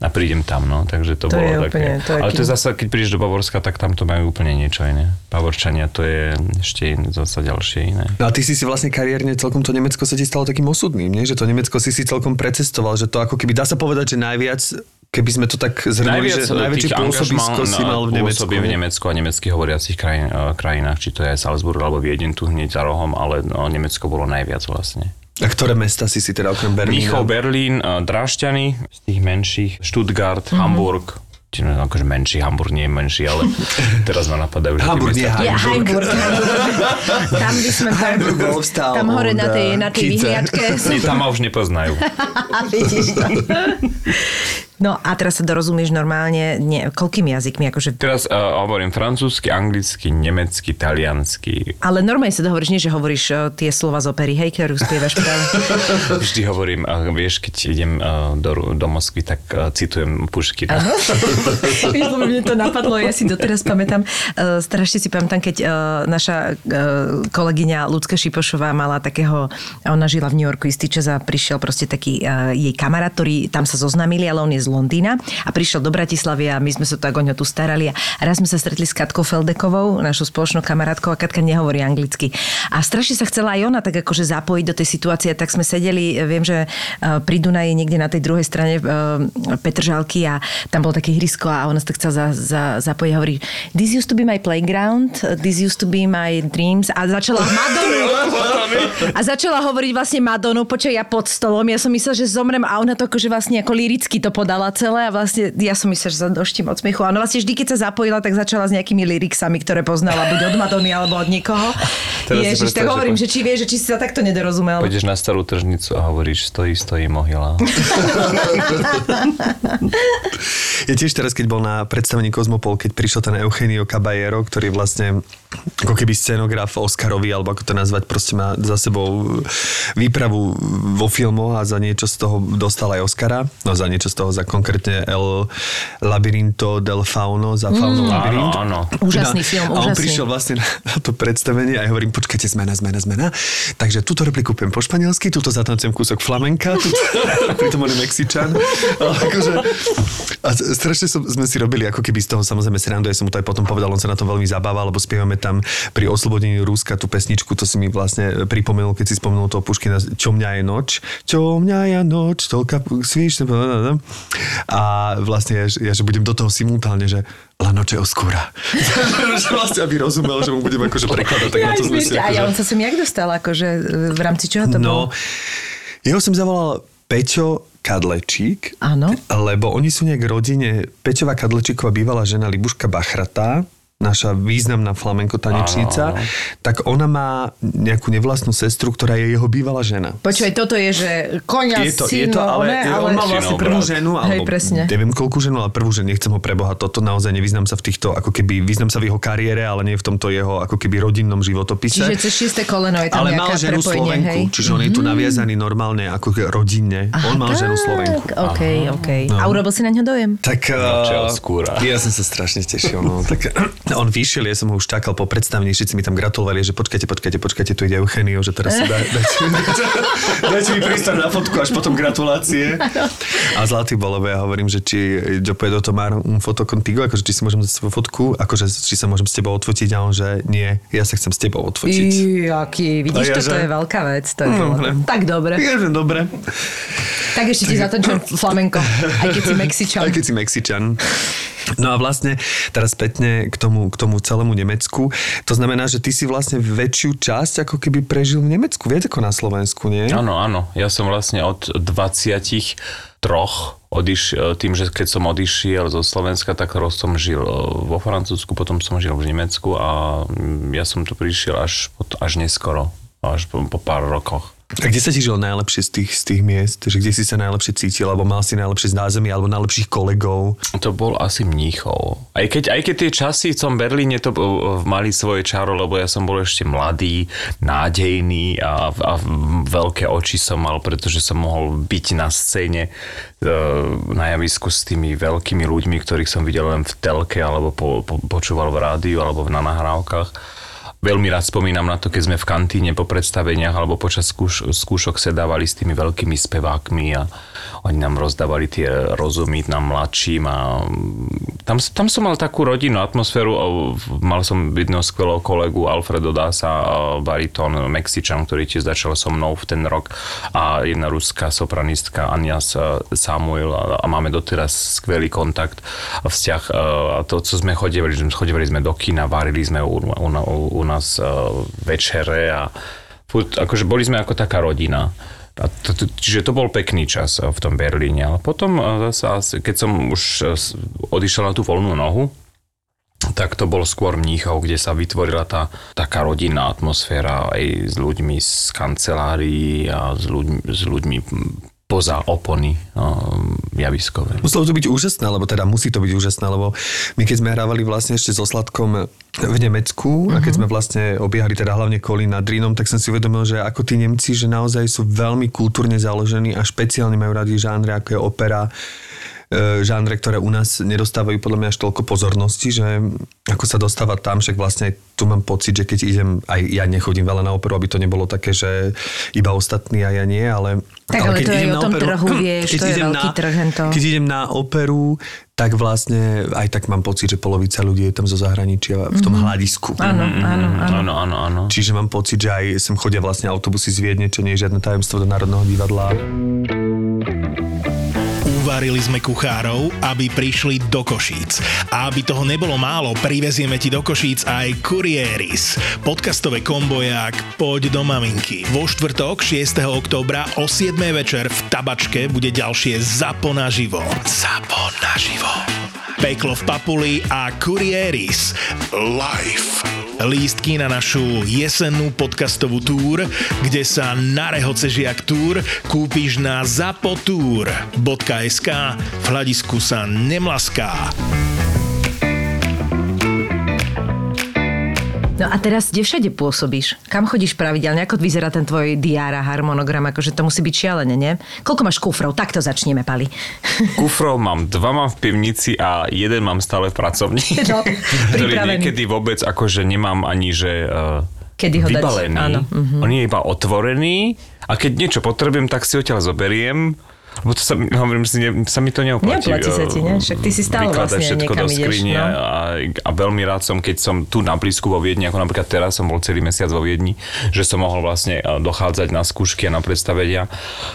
[0.00, 1.68] a prídem tam, no, takže to, To bolo je také.
[1.68, 4.28] úplne- to je Ale to je zase, keď prídeš do Bavorska, tak tam to majú
[4.28, 5.14] úplne niečo iné.
[5.28, 8.06] Bavorčania to je ešte zase ďalšie iné.
[8.18, 11.10] No a ty si si vlastne kariérne celkom to Nemecko sa ti stalo takým osudným,
[11.10, 11.24] nie?
[11.24, 14.18] Že to Nemecko si si celkom precestoval, že to ako keby, dá sa povedať, že
[14.20, 14.60] najviac,
[15.14, 18.50] keby sme to tak zhrnuli, že najväčšie tých pôsobisko si mal v Nemecku.
[18.50, 18.66] v?
[18.66, 22.74] Nemecku a nemecky hovoriacich krajín, eh, krajinách, či to je Salzburg alebo Viedeň tu hneď
[22.74, 25.14] za rohom, ale no, Nemecko bolo najviac vlastne.
[25.36, 26.94] A ktoré mesta si si teda okrem Berlína?
[26.94, 30.56] Mníchov, Berlín, Drášťany, z tých menších, Stuttgart, Mhm.
[30.56, 31.18] Hamburg,
[31.50, 33.42] čiže no, akože menší, Hamburg nie je menší, ale
[34.08, 35.98] teraz ma napadajú, že Hamburg, nie Heimburg.
[35.98, 36.06] Heimburg.
[37.32, 38.14] Tam by sme tam,
[38.58, 40.78] vstal tam hore na tej, na tej vyhliadke.
[40.86, 41.98] Nie, tam ma už nepoznajú.
[42.70, 43.26] Vidíš to.
[44.82, 47.70] No a teraz sa dorozumieš normálne, nie, koľkými jazykmi?
[47.70, 47.94] Akože...
[47.94, 51.78] Teraz uh, hovorím francúzsky, anglicky, nemecky, taliansky.
[51.78, 55.14] Ale normálne sa dohovoríš, nie že hovoríš uh, tie slova z opery, hej, ktorú spievaš
[55.14, 55.44] práve.
[56.26, 60.74] Vždy hovorím, uh, vieš, keď idem uh, do, do Moskvy, tak uh, citujem Puškina.
[60.74, 60.90] Áno.
[62.26, 65.70] mne to napadlo, ja si doteraz pamätám, uh, strašne si pamätám, keď uh,
[66.10, 69.46] naša uh, kolegyňa Lucka Šipošová mala takého,
[69.86, 73.46] ona žila v New Yorku istý čas a prišiel proste taký uh, jej kamarát, ktorý
[73.54, 76.88] tam sa zoznamili, ale on je z Londýna a prišiel do Bratislavy a my sme
[76.88, 77.92] sa tak o ňo tu starali.
[77.92, 82.32] A raz sme sa stretli s Katkou Feldekovou, našou spoločnou kamarátkou a Katka nehovorí anglicky.
[82.72, 86.16] A strašne sa chcela aj ona tak akože zapojiť do tej situácie, tak sme sedeli,
[86.24, 86.68] viem, že e,
[87.20, 88.82] pri Dunaji niekde na tej druhej strane e,
[89.60, 90.38] Petržalky a
[90.70, 93.12] tam bol také hrysko a ona sa tak chcela za, za, zapojiť.
[93.12, 93.36] A hovorí
[93.74, 96.94] This used to be my playground, this used to be my dreams.
[96.94, 98.00] A začala Madonu.
[99.10, 102.78] A začala hovoriť vlastne Madonu, počkaj, ja pod stolom, ja som myslela, že zomrem a
[102.78, 106.12] ona to akože vlastne ako liricky to podala dala celé a vlastne ja som myslela,
[106.14, 107.02] že sa doštím od smiechu.
[107.02, 110.54] A ona vlastne vždy, keď sa zapojila, tak začala s nejakými lyrixami, ktoré poznala buď
[110.54, 111.74] od Madony alebo od niekoho.
[112.30, 114.78] Ježiš, tak hovorím, že či vieš, že či si sa takto nedorozumel.
[114.78, 117.58] Pôjdeš na starú tržnicu a hovoríš, stojí, stojí mohyla.
[120.88, 125.26] ja tiež teraz, keď bol na predstavení Kozmopol, keď prišiel ten Eugenio Caballero, ktorý vlastne
[125.84, 129.40] ako keby scenograf Oscarovi, alebo ako to nazvať, proste má za sebou
[129.98, 130.54] výpravu
[130.98, 133.38] vo filmoch a za niečo z toho dostal aj Oscara.
[133.66, 135.48] No za niečo z toho, za konkrétne El
[136.04, 138.10] Labirinto del Fauno, za Fauno mm.
[138.10, 138.54] Labirint.
[138.54, 139.02] Áno, áno.
[139.04, 139.80] Úžasný no, film, úžasný.
[139.80, 143.26] A on prišiel vlastne na, na to predstavenie a ja hovorím, počkajte, zmena, zmena, zmena.
[143.78, 146.74] Takže túto repliku poviem po španielsky, túto zatancujem kúsok flamenka,
[147.60, 148.50] pritom on je Mexičan.
[149.00, 149.52] akože,
[150.44, 153.32] a strašne som, sme si robili ako keby z toho samozrejme srandu, ja som mu
[153.32, 155.60] to aj potom povedal, on sa na tom veľmi zabával, lebo spievame tam
[155.92, 160.00] pri oslobodení Rúska tú pesničku, to si mi vlastne pripomenul, keď si spomenul toho Puškina,
[160.16, 160.88] čo mňa je noč,
[161.28, 163.44] čo mňa je noč, toľka svíš,
[164.72, 164.82] a
[165.20, 167.22] vlastne ja, ja, že budem do toho simultálne, že
[167.62, 168.50] La noche oscura.
[169.38, 172.18] že vlastne, aby rozumel, že mu budem akože prekladať, tak ja, na to sme si...
[172.18, 173.68] A ja on sa sem jak dostal, akože
[174.10, 175.04] v rámci čoho to no, bolo?
[176.02, 179.12] Jeho som zavolal Peťo Kadlečík, Áno.
[179.28, 183.62] lebo oni sú nejak rodine, Peťová Kadlečíková bývalá žena Libuška Bachratá,
[184.04, 186.60] naša významná flamenko tanečnica, áno, áno.
[186.60, 187.28] tak ona má
[187.64, 190.12] nejakú nevlastnú sestru, ktorá je jeho bývalá žena.
[190.20, 191.10] Počúvaj, toto je, že
[191.48, 193.08] konia, je to, je to, ale, one, ale...
[193.08, 194.80] on má vlastne prvú ženu, alebo Hej, presne.
[194.84, 198.12] neviem koľkú ženu, ale prvú ženu, nechcem ho prebohať, toto naozaj nevyznam sa v týchto,
[198.12, 201.40] ako keby, vyznam sa v jeho kariére, ale nie v tomto jeho, ako keby rodinnom
[201.40, 202.04] životopise.
[202.04, 204.52] Čiže cez šiesté koleno je tam ale mal ženu Slovenku, hej?
[204.52, 205.08] čiže on je tu mhm.
[205.14, 207.08] naviazaný normálne ako rodinne.
[207.14, 207.64] Aha, on mal tak.
[207.64, 208.20] ženu Slovenku.
[208.34, 208.60] OK,
[209.00, 209.08] OK.
[209.30, 209.38] No.
[209.40, 210.36] A urobil si na ňo dojem?
[210.42, 211.30] Tak, uh,
[211.80, 213.00] ja som sa strašne tešil.
[213.00, 213.22] No.
[213.22, 213.54] tak,
[213.96, 217.06] on vyšiel, ja som ho už čakal po predstavení, všetci mi tam gratulovali, že počkajte,
[217.06, 219.36] počkajte, počkajte, tu ide Eugenio, že teraz si dá, dajte,
[220.54, 222.76] dajte mi prístor na fotku, až potom gratulácie.
[223.54, 224.98] A Zlatý Bolové, ja hovorím, že či
[225.40, 228.94] yo puedo tomar un foto contigo, akože či si môžem dať svoju fotku, akože či
[228.98, 232.10] sa môžem s tebou odfotiť a on, že nie, ja sa chcem s tebou odfotiť.
[232.10, 233.62] I, aký, vidíš, ja, toto že...
[233.62, 234.26] je veľká vec.
[234.34, 234.88] To je dobre.
[235.06, 235.54] Tak dobre.
[235.62, 236.20] Ja, že dobre.
[237.34, 238.78] Tak ešte ti zatančujem flamenko,
[239.22, 240.00] aj keď si Mexičan.
[240.02, 240.82] Aj keď si Mexičan.
[241.80, 242.36] No a vlastne
[242.70, 245.10] teraz spätne k tomu, k tomu celému Nemecku.
[245.48, 249.20] To znamená, že ty si vlastne väčšiu časť ako keby prežil v Nemecku, viete ako
[249.24, 250.08] na Slovensku, nie?
[250.10, 250.70] Áno, áno.
[250.78, 252.76] Ja som vlastne od 20
[253.24, 257.50] troch odiš, tým, že keď som odišiel zo Slovenska, tak som žil e,
[257.86, 262.32] vo Francúzsku, potom som žil v Nemecku a mm, ja som tu prišiel až, až
[262.42, 262.90] neskoro,
[263.22, 264.53] až po, po pár rokoch.
[264.64, 266.80] A kde sa ti žil najlepšie z tých, z tých miest?
[266.88, 268.08] Že kde si sa najlepšie cítil?
[268.08, 269.28] Alebo mal si najlepšie zázemie?
[269.28, 270.56] Alebo najlepších kolegov?
[270.80, 272.16] To bol asi Mníchov.
[272.32, 274.32] Aj keď, aj keď tie časy v tom Berlíne to
[274.88, 277.28] mali svoje čaro, lebo ja som bol ešte mladý,
[277.60, 279.12] nádejný a, a
[279.68, 283.52] veľké oči som mal, pretože som mohol byť na scéne e,
[284.16, 288.16] na javisku s tými veľkými ľuďmi, ktorých som videl len v telke alebo po, po,
[288.24, 290.63] počúval v rádiu alebo na nahrávkach
[291.04, 295.20] veľmi rád spomínam na to, keď sme v kantíne po predstaveniach alebo počas skúš- skúšok
[295.20, 297.28] sedávali s tými veľkými spevákmi a
[297.84, 300.80] oni nám rozdávali tie rozumy nám mladším a
[301.68, 303.52] tam, tam som mal takú rodinnú atmosféru.
[304.24, 306.84] Mal som jedného skvelého kolegu Alfredo Dasa,
[307.20, 310.12] baritón Mexičan, ktorý tiež začal so mnou v ten rok
[310.56, 312.56] a jedna ruská sopranistka Ania
[313.12, 315.84] Samuel a máme doteraz skvelý kontakt
[316.24, 320.28] vzťah a to, co sme chodili, chodili sme do kina, varili sme u, u,
[320.72, 321.18] u nás
[321.82, 322.70] večere a
[323.26, 325.10] furt, akože boli sme ako taká rodina.
[325.54, 328.26] A to, to, čiže to bol pekný čas v tom Berlíne.
[328.26, 328.78] Ale potom
[329.14, 330.22] zase, keď som už
[331.14, 332.30] odišiel na tú voľnú nohu,
[333.32, 338.36] tak to bol skôr Mníchov, kde sa vytvorila tá taká rodinná atmosféra aj s ľuďmi
[338.36, 341.16] z kancelárií a s ľuďmi, s ľuďmi
[341.94, 342.74] poza opony.
[343.74, 344.42] javiskové.
[344.42, 346.74] Muselo to byť úžasné, lebo teda musí to byť úžasné, lebo
[347.14, 350.38] my keď sme hrávali vlastne ešte so Sladkom v Nemecku uh-huh.
[350.38, 353.58] a keď sme vlastne obiehali teda hlavne Kolín nad Rínom, tak som si uvedomil, že
[353.62, 358.08] ako tí Nemci, že naozaj sú veľmi kultúrne založení a špeciálne majú radi žánre, ako
[358.14, 358.70] je opera,
[359.86, 362.86] žánre, ktoré u nás nedostávajú podľa mňa až toľko pozornosti, že
[363.46, 367.28] ako sa dostáva tam, však vlastne tu mám pocit, že keď idem, aj ja nechodím
[367.28, 368.96] veľa na operu, aby to nebolo také, že
[369.36, 370.82] iba ostatní a ja nie, ale...
[371.04, 373.36] Tak ale, ale keď to je o tom operu, trhu, vieš, to je veľký na,
[373.36, 373.54] trh.
[373.78, 373.82] To.
[373.92, 375.20] Keď idem na operu,
[375.54, 379.38] tak vlastne aj tak mám pocit, že polovica ľudí je tam zo zahraničia v tom
[379.38, 379.44] mm-hmm.
[379.46, 379.90] hľadisku.
[380.02, 380.98] Áno, áno, áno.
[380.98, 381.62] áno, áno, áno.
[381.70, 384.82] Čiže mám pocit, že aj sem chodia vlastne autobusy z Viedne, čo nie je žiadne
[384.82, 386.10] tajomstvo do Národného divadla.
[388.64, 391.60] Uvarili sme kuchárov, aby prišli do Košíc.
[391.92, 395.76] A aby toho nebolo málo, privezieme ti do Košíc aj Kurieris.
[396.00, 398.64] Podcastové kombojak Poď do maminky.
[398.72, 399.84] Vo štvrtok 6.
[399.84, 400.96] oktobra o 7.
[401.12, 404.00] večer v Tabačke bude ďalšie Zapo naživo.
[404.24, 405.52] Zapo naživo.
[406.24, 408.56] Peklo v Papuli a Kurieris.
[408.96, 409.84] Life.
[410.24, 413.26] Lístky na našu jesennú podcastovú túr,
[413.66, 415.58] kde sa na rehoce žiak túr
[415.90, 416.62] kúpiš na
[418.54, 421.10] zapotur.sk v hľadisku sa nemlaská.
[425.34, 426.94] No a teraz, kde všade pôsobíš?
[427.10, 428.06] Kam chodíš pravidelne?
[428.06, 430.06] Ako vyzerá ten tvoj diára, harmonogram?
[430.06, 431.34] Akože to musí byť šialené, nie?
[431.66, 432.38] Koľko máš kufrov?
[432.38, 433.26] Takto začneme, Pali.
[433.98, 437.42] Kufrov mám dva mám v pivnici a jeden mám stále v pracovni.
[437.66, 437.82] No,
[438.30, 441.26] ktorý niekedy vôbec akože nemám ani, že uh,
[441.58, 442.38] Kedy ho vybalený.
[442.38, 442.44] Dať?
[442.46, 442.60] Áno.
[442.70, 443.02] Uh-huh.
[443.02, 444.38] On je iba otvorený
[444.70, 446.94] a keď niečo potrebujem, tak si odtiaľ zoberiem
[447.42, 449.50] lebo to sa, hovorím si, ne, sa mi to neoplatí.
[449.50, 450.22] Neoplatí sa ti, ne?
[450.22, 452.38] Však ty si stále vlastne všetko do skrine ideš, no?
[452.38, 455.98] a, a, veľmi rád som, keď som tu na blízku vo Viedni, ako napríklad teraz
[455.98, 457.18] som bol celý mesiac vo Viedni,
[457.50, 460.46] že som mohol vlastne dochádzať na skúšky a na predstavenia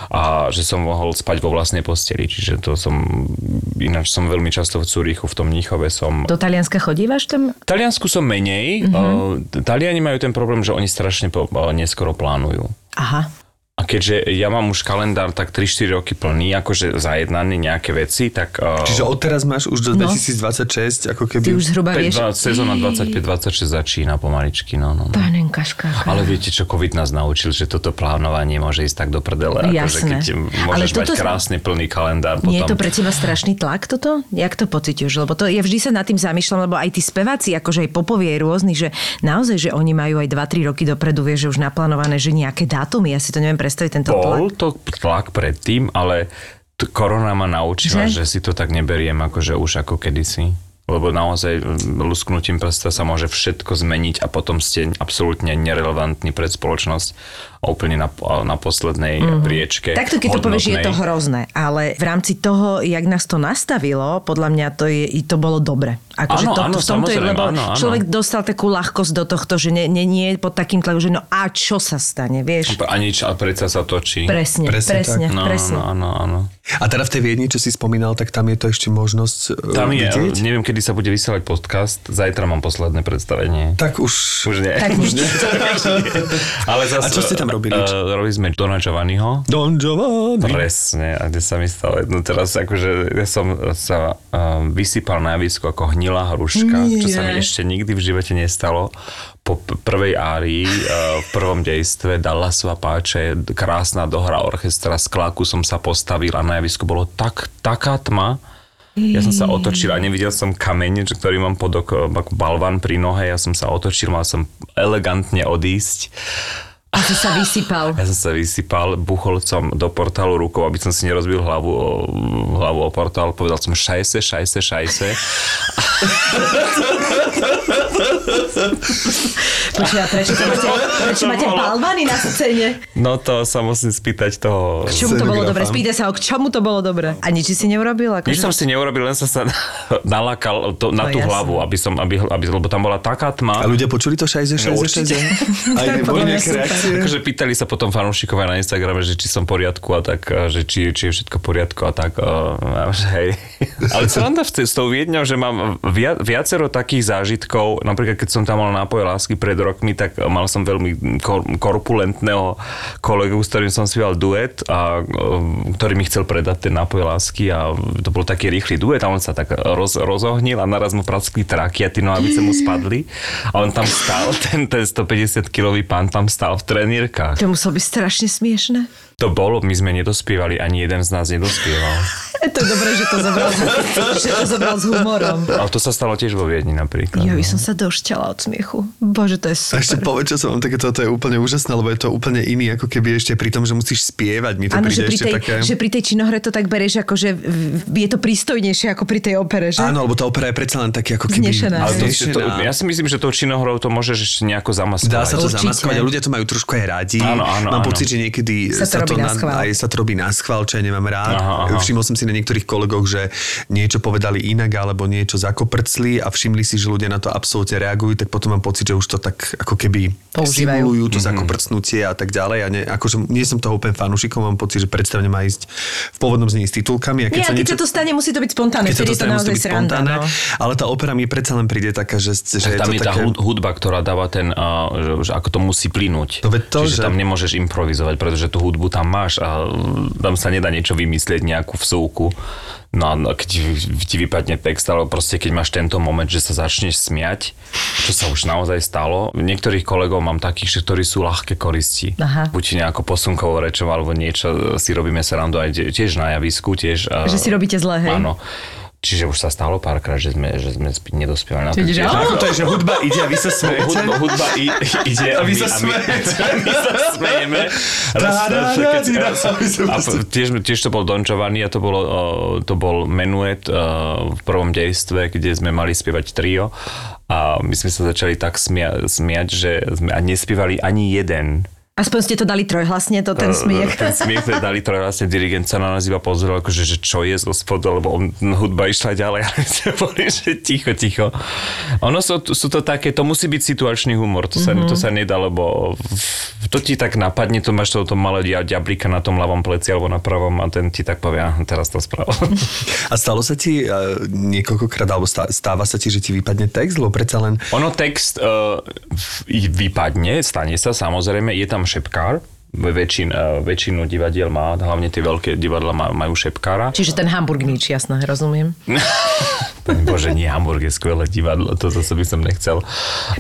[0.08, 2.30] a že som mohol spať vo vlastnej posteli.
[2.30, 3.28] Čiže to som,
[3.76, 6.24] ináč som veľmi často v Cúrichu, v tom Níchove som.
[6.30, 7.52] Do Talianska chodívaš tam?
[7.52, 8.88] V Taliansku som menej.
[8.88, 9.66] Mm-hmm.
[9.66, 12.70] Taliani majú ten problém, že oni strašne po, neskoro plánujú.
[13.00, 13.32] Aha.
[13.80, 18.60] A keďže ja mám už kalendár tak 3-4 roky plný, akože zajednané nejaké veci, tak...
[18.60, 20.12] Uh, Čiže odteraz máš už do no.
[20.12, 21.44] 2026, ako keby...
[21.48, 22.20] Ty už zhruba vieš...
[22.36, 25.08] Sezóna 25-26 začína pomaličky, no, no.
[25.08, 25.16] no.
[25.16, 26.12] Pánenka škáka.
[26.12, 29.72] Ale viete, čo COVID nás naučil, že toto plánovanie môže ísť tak do prdele.
[29.72, 29.80] Jasné.
[29.80, 30.24] Akože keď
[30.68, 32.44] môžeš Ale mať krásne plný kalendár.
[32.44, 32.60] Nie potom...
[32.60, 34.28] je to pre teba strašný tlak toto?
[34.36, 35.24] Jak to pociťuješ?
[35.24, 38.36] Lebo to, ja vždy sa nad tým zamýšľam, lebo aj tí speváci, akože aj popovie
[38.44, 38.92] rôzni, že
[39.24, 43.16] naozaj, že oni majú aj 2-3 roky dopredu, vieš, že už naplánované, že nejaké dátumy,
[43.16, 44.58] ja si to neviem predstaviť tento Bol tlak?
[44.58, 46.26] to tlak predtým, ale
[46.74, 48.26] t- korona ma naučila, že?
[48.26, 50.58] že si to tak neberiem akože už ako kedysi
[50.90, 57.14] lebo naozaj lusknutím prsta sa môže všetko zmeniť a potom ste absolútne nerelevantní pre spoločnosť
[57.60, 58.08] úplne na,
[58.48, 59.44] na poslednej mm-hmm.
[59.44, 59.92] priečke.
[59.92, 64.24] Takto keď to povieš, je to hrozné, ale v rámci toho, jak nás to nastavilo,
[64.24, 66.00] podľa mňa to, je, to bolo dobre.
[66.16, 67.80] Ako, áno, to, áno, v tomto je, lebo áno, áno.
[67.80, 71.12] človek dostal takú ľahkosť do tohto, že nie, nie, nie je pod takým tlakom, že
[71.12, 72.80] no a čo sa stane, vieš?
[72.80, 74.24] A nič, a predsa sa točí.
[74.24, 75.26] Presne, presne, presne.
[75.32, 75.80] No, presne.
[75.80, 76.40] Áno, áno, áno.
[76.78, 79.74] A teda v tej Viedni, čo si spomínal, tak tam je to ešte možnosť e,
[79.74, 80.38] Tam je, vidieť?
[80.46, 82.06] neviem, kedy sa bude vysielať podcast.
[82.06, 83.74] Zajtra mám posledné predstavenie.
[83.74, 84.14] Tak už...
[84.54, 84.78] Už nie.
[84.78, 85.26] Tak už nie.
[86.72, 87.74] Ale zase, a čo ste tam robili?
[87.74, 89.44] Uh, robili sme Dona Giovanniho.
[89.50, 90.46] Don Giovanni.
[90.46, 95.36] Presne, a kde sa mi stalo jedno teraz, akože ja som sa uh, vysypal na
[95.38, 97.02] javisku ako hnilá hruška, nie.
[97.02, 98.94] čo sa mi ešte nikdy v živote nestalo
[99.42, 105.82] po prvej árii, v prvom dejstve Dallasova páče, krásna dohra orchestra, z kláku som sa
[105.82, 108.38] postavil a na javisku bolo tak, taká tma,
[109.00, 113.00] ja som sa otočil a nevidel som kameň, ktorý mám pod ok- ako balvan pri
[113.00, 113.32] nohe.
[113.32, 116.12] Ja som sa otočil, mal som elegantne odísť.
[116.90, 117.94] A si sa vysypal.
[117.94, 122.10] Ja som sa vysypal, buchol som do portálu rukou, aby som si nerozbil hlavu o,
[122.58, 123.30] hlavu o portál.
[123.30, 125.14] Povedal som šajse, šajse, šajse.
[129.80, 130.68] Počkaj, prečo, máte,
[131.08, 132.82] prečo máte balvany na scéne?
[132.98, 134.84] No to sa musím spýtať toho...
[134.90, 135.64] K čomu to bolo dobre?
[135.64, 137.16] Spýtaj sa ho, k čomu to bolo dobre?
[137.20, 138.12] A nič si neurobil?
[138.12, 138.46] Ako nič že...
[138.50, 139.48] som si neurobil, len som sa
[140.16, 141.30] nalakal to, na no, tú jasne.
[141.32, 143.64] hlavu, aby som, aby, aby, lebo tam bola taká tma.
[143.64, 145.18] A ľudia počuli to šajze, šajze, no, šajze?
[145.80, 147.00] Aj neboli nejaké reakcie?
[147.00, 150.68] Akože pýtali sa potom fanúšikovia na Instagrame, že či som v poriadku a tak, že
[150.68, 152.20] či, či je všetko v poriadku a tak.
[152.20, 153.30] A, že hej.
[153.96, 155.78] Ale celá s tou Viedňou, že mám
[156.24, 160.64] viacero takých zážitkov, napríklad keď som tam mal nápoje lásky pred rokmi, tak mal som
[160.64, 161.20] veľmi
[161.58, 162.56] korpulentného
[163.02, 165.02] kolegu, s ktorým som spieval duet, a,
[165.76, 169.20] ktorý mi chcel predať ten nápoje lásky a to bol taký rýchly duet a on
[169.20, 173.10] sa tak roz, rozohnil a naraz mu praskli traky a tie nohavice mu spadli
[173.52, 177.42] a on tam stál, ten, ten 150 kilový pán tam stál v trenírkach.
[177.42, 179.09] To muselo byť strašne smiešne.
[179.20, 181.98] To bolo, my sme nedospievali, ani jeden z nás nedospieval.
[182.40, 183.52] To je dobré, že to zobral,
[184.16, 185.44] že to zobral s humorom.
[185.44, 187.20] Ale to sa stalo tiež vo Viedni napríklad.
[187.20, 187.52] Jo, by no.
[187.52, 188.88] som sa došťala od smiechu.
[189.04, 190.08] Bože, to je A ešte super.
[190.08, 192.88] povedz, čo som vám také, toto je úplne úžasné, lebo je to úplne iný, ako
[192.88, 194.56] keby ešte pri tom, že musíš spievať.
[194.56, 195.54] Mi to Áno, príde že pri, ešte tej, také...
[195.68, 197.30] že pri tej činohre to tak bereš, ako že
[197.92, 199.84] je to prístojnejšie ako pri tej opere, že?
[199.84, 201.44] Áno, lebo tá opera je predsa len taký ako keby...
[201.44, 205.12] Znešená, Ale to, to, ja si myslím, že tou činohrou to môžeš ešte nejako zamaskovať.
[205.12, 205.76] Dá sa to Určite.
[205.76, 207.20] zamaskovať a ľudia to majú trošku aj radi.
[207.20, 207.88] Áno, áno, Mám áno.
[207.92, 209.56] pocit, že niekedy Sa to robí na schvál.
[209.58, 211.36] aj sa to robí na schvál, čo ja nemám rád.
[211.36, 211.78] Aha, aha.
[211.78, 213.30] Všimol som si na niektorých kolegoch, že
[213.68, 215.78] niečo povedali inak alebo niečo zakoprcli
[216.18, 219.06] a všimli si, že ľudia na to absolútne reagujú, tak potom mám pocit, že už
[219.06, 220.86] to tak ako keby Používajú.
[220.86, 222.60] simulujú to zakoprcnutie a tak ďalej.
[222.60, 225.66] A ne, akože nie som toho úplne fanúšikom, mám pocit, že predstavne má ísť
[226.12, 227.26] v pôvodnom znení s titulkami.
[227.26, 227.74] A keď Nie, sa keď niečo...
[227.74, 229.40] sa to stane, musí to byť spontánne, keď sa to je to stane, musí to
[229.40, 229.96] naozaj byť sranda.
[229.96, 230.26] spontánne, No.
[230.60, 233.00] ale tá opera mi predsa len príde taká, že, že Tak je tam to je
[233.00, 233.22] tá také...
[233.24, 236.44] hud- hudba, ktorá dáva ten, uh, že, že ako to musí plynúť.
[236.44, 239.68] Veď to, Čiže že- tam nemôžeš improvizovať, pretože tú hudbu tam máš a
[240.20, 242.32] tam sa nedá niečo vymyslieť, nejakú vsúku.
[242.90, 243.48] No a keď
[244.02, 247.54] ti, vypadne text, alebo proste keď máš tento moment, že sa začneš smiať,
[248.02, 249.30] čo sa už naozaj stalo.
[249.38, 252.18] Niektorých kolegov mám takých, že ktorí sú ľahké koristi.
[252.18, 252.50] Aha.
[252.50, 256.74] Buď nejako posunkovo rečov, alebo niečo si robíme srandu aj tie- tiež na javisku.
[256.74, 258.18] Tiež, Že si robíte zle, hej?
[258.18, 258.42] Áno.
[259.00, 261.88] Čiže už sa stalo párkrát, že sme, že sme spi- nedospievali na tiež.
[261.90, 263.88] že- Ako to je, že hudba ide a vy sa smejete?
[263.88, 264.68] Hudba, hudba i,
[265.06, 266.32] ide A vy sa my, smejete.
[266.36, 267.62] a my sa smejeme.
[269.88, 272.02] A tiež, tiež to bol Don Giovanni a to, bolo,
[272.60, 276.76] to bol menuet v prvom dejstve, kde sme mali spievať trio
[277.26, 281.64] a my sme sa začali tak smia- smiať, že sme a nespievali ani jeden.
[282.00, 284.00] Aspoň ste to dali trojhlasne, to ten smiech.
[284.00, 287.28] Ten smiech teda dali troj vlastne dirigent sa na nás iba pozrel, akože, že čo
[287.28, 291.28] je zo spodu, lebo on, hudba išla ďalej a my sme boli, že ticho, ticho.
[292.00, 294.88] Ono sú, sú to také, to musí byť situačný humor, to sa, mm-hmm.
[294.88, 296.00] to sa nedá, lebo
[296.72, 299.92] to ti tak napadne, to máš to, to malé dia- diablika na tom ľavom pleci
[299.92, 302.32] alebo na pravom a ten ti tak povie, "Ah, teraz to spravil.
[303.12, 307.02] A stalo sa ti uh, niekoľkokrát, alebo stá- stáva sa ti, že ti vypadne text,
[307.02, 307.58] lebo predsa len...
[307.74, 308.86] Ono text uh,
[309.50, 315.58] vypadne, stane sa samozrejme, je tam šepkár, Väčšin, uh, väčšinu divadiel má, hlavne tie veľké
[315.58, 316.94] divadla majú šepkára.
[316.94, 318.78] Čiže ten Hamburg nič, jasné, rozumiem.
[320.06, 322.86] Bože, nie, Hamburg je skvelé divadlo, to zase by som nechcel.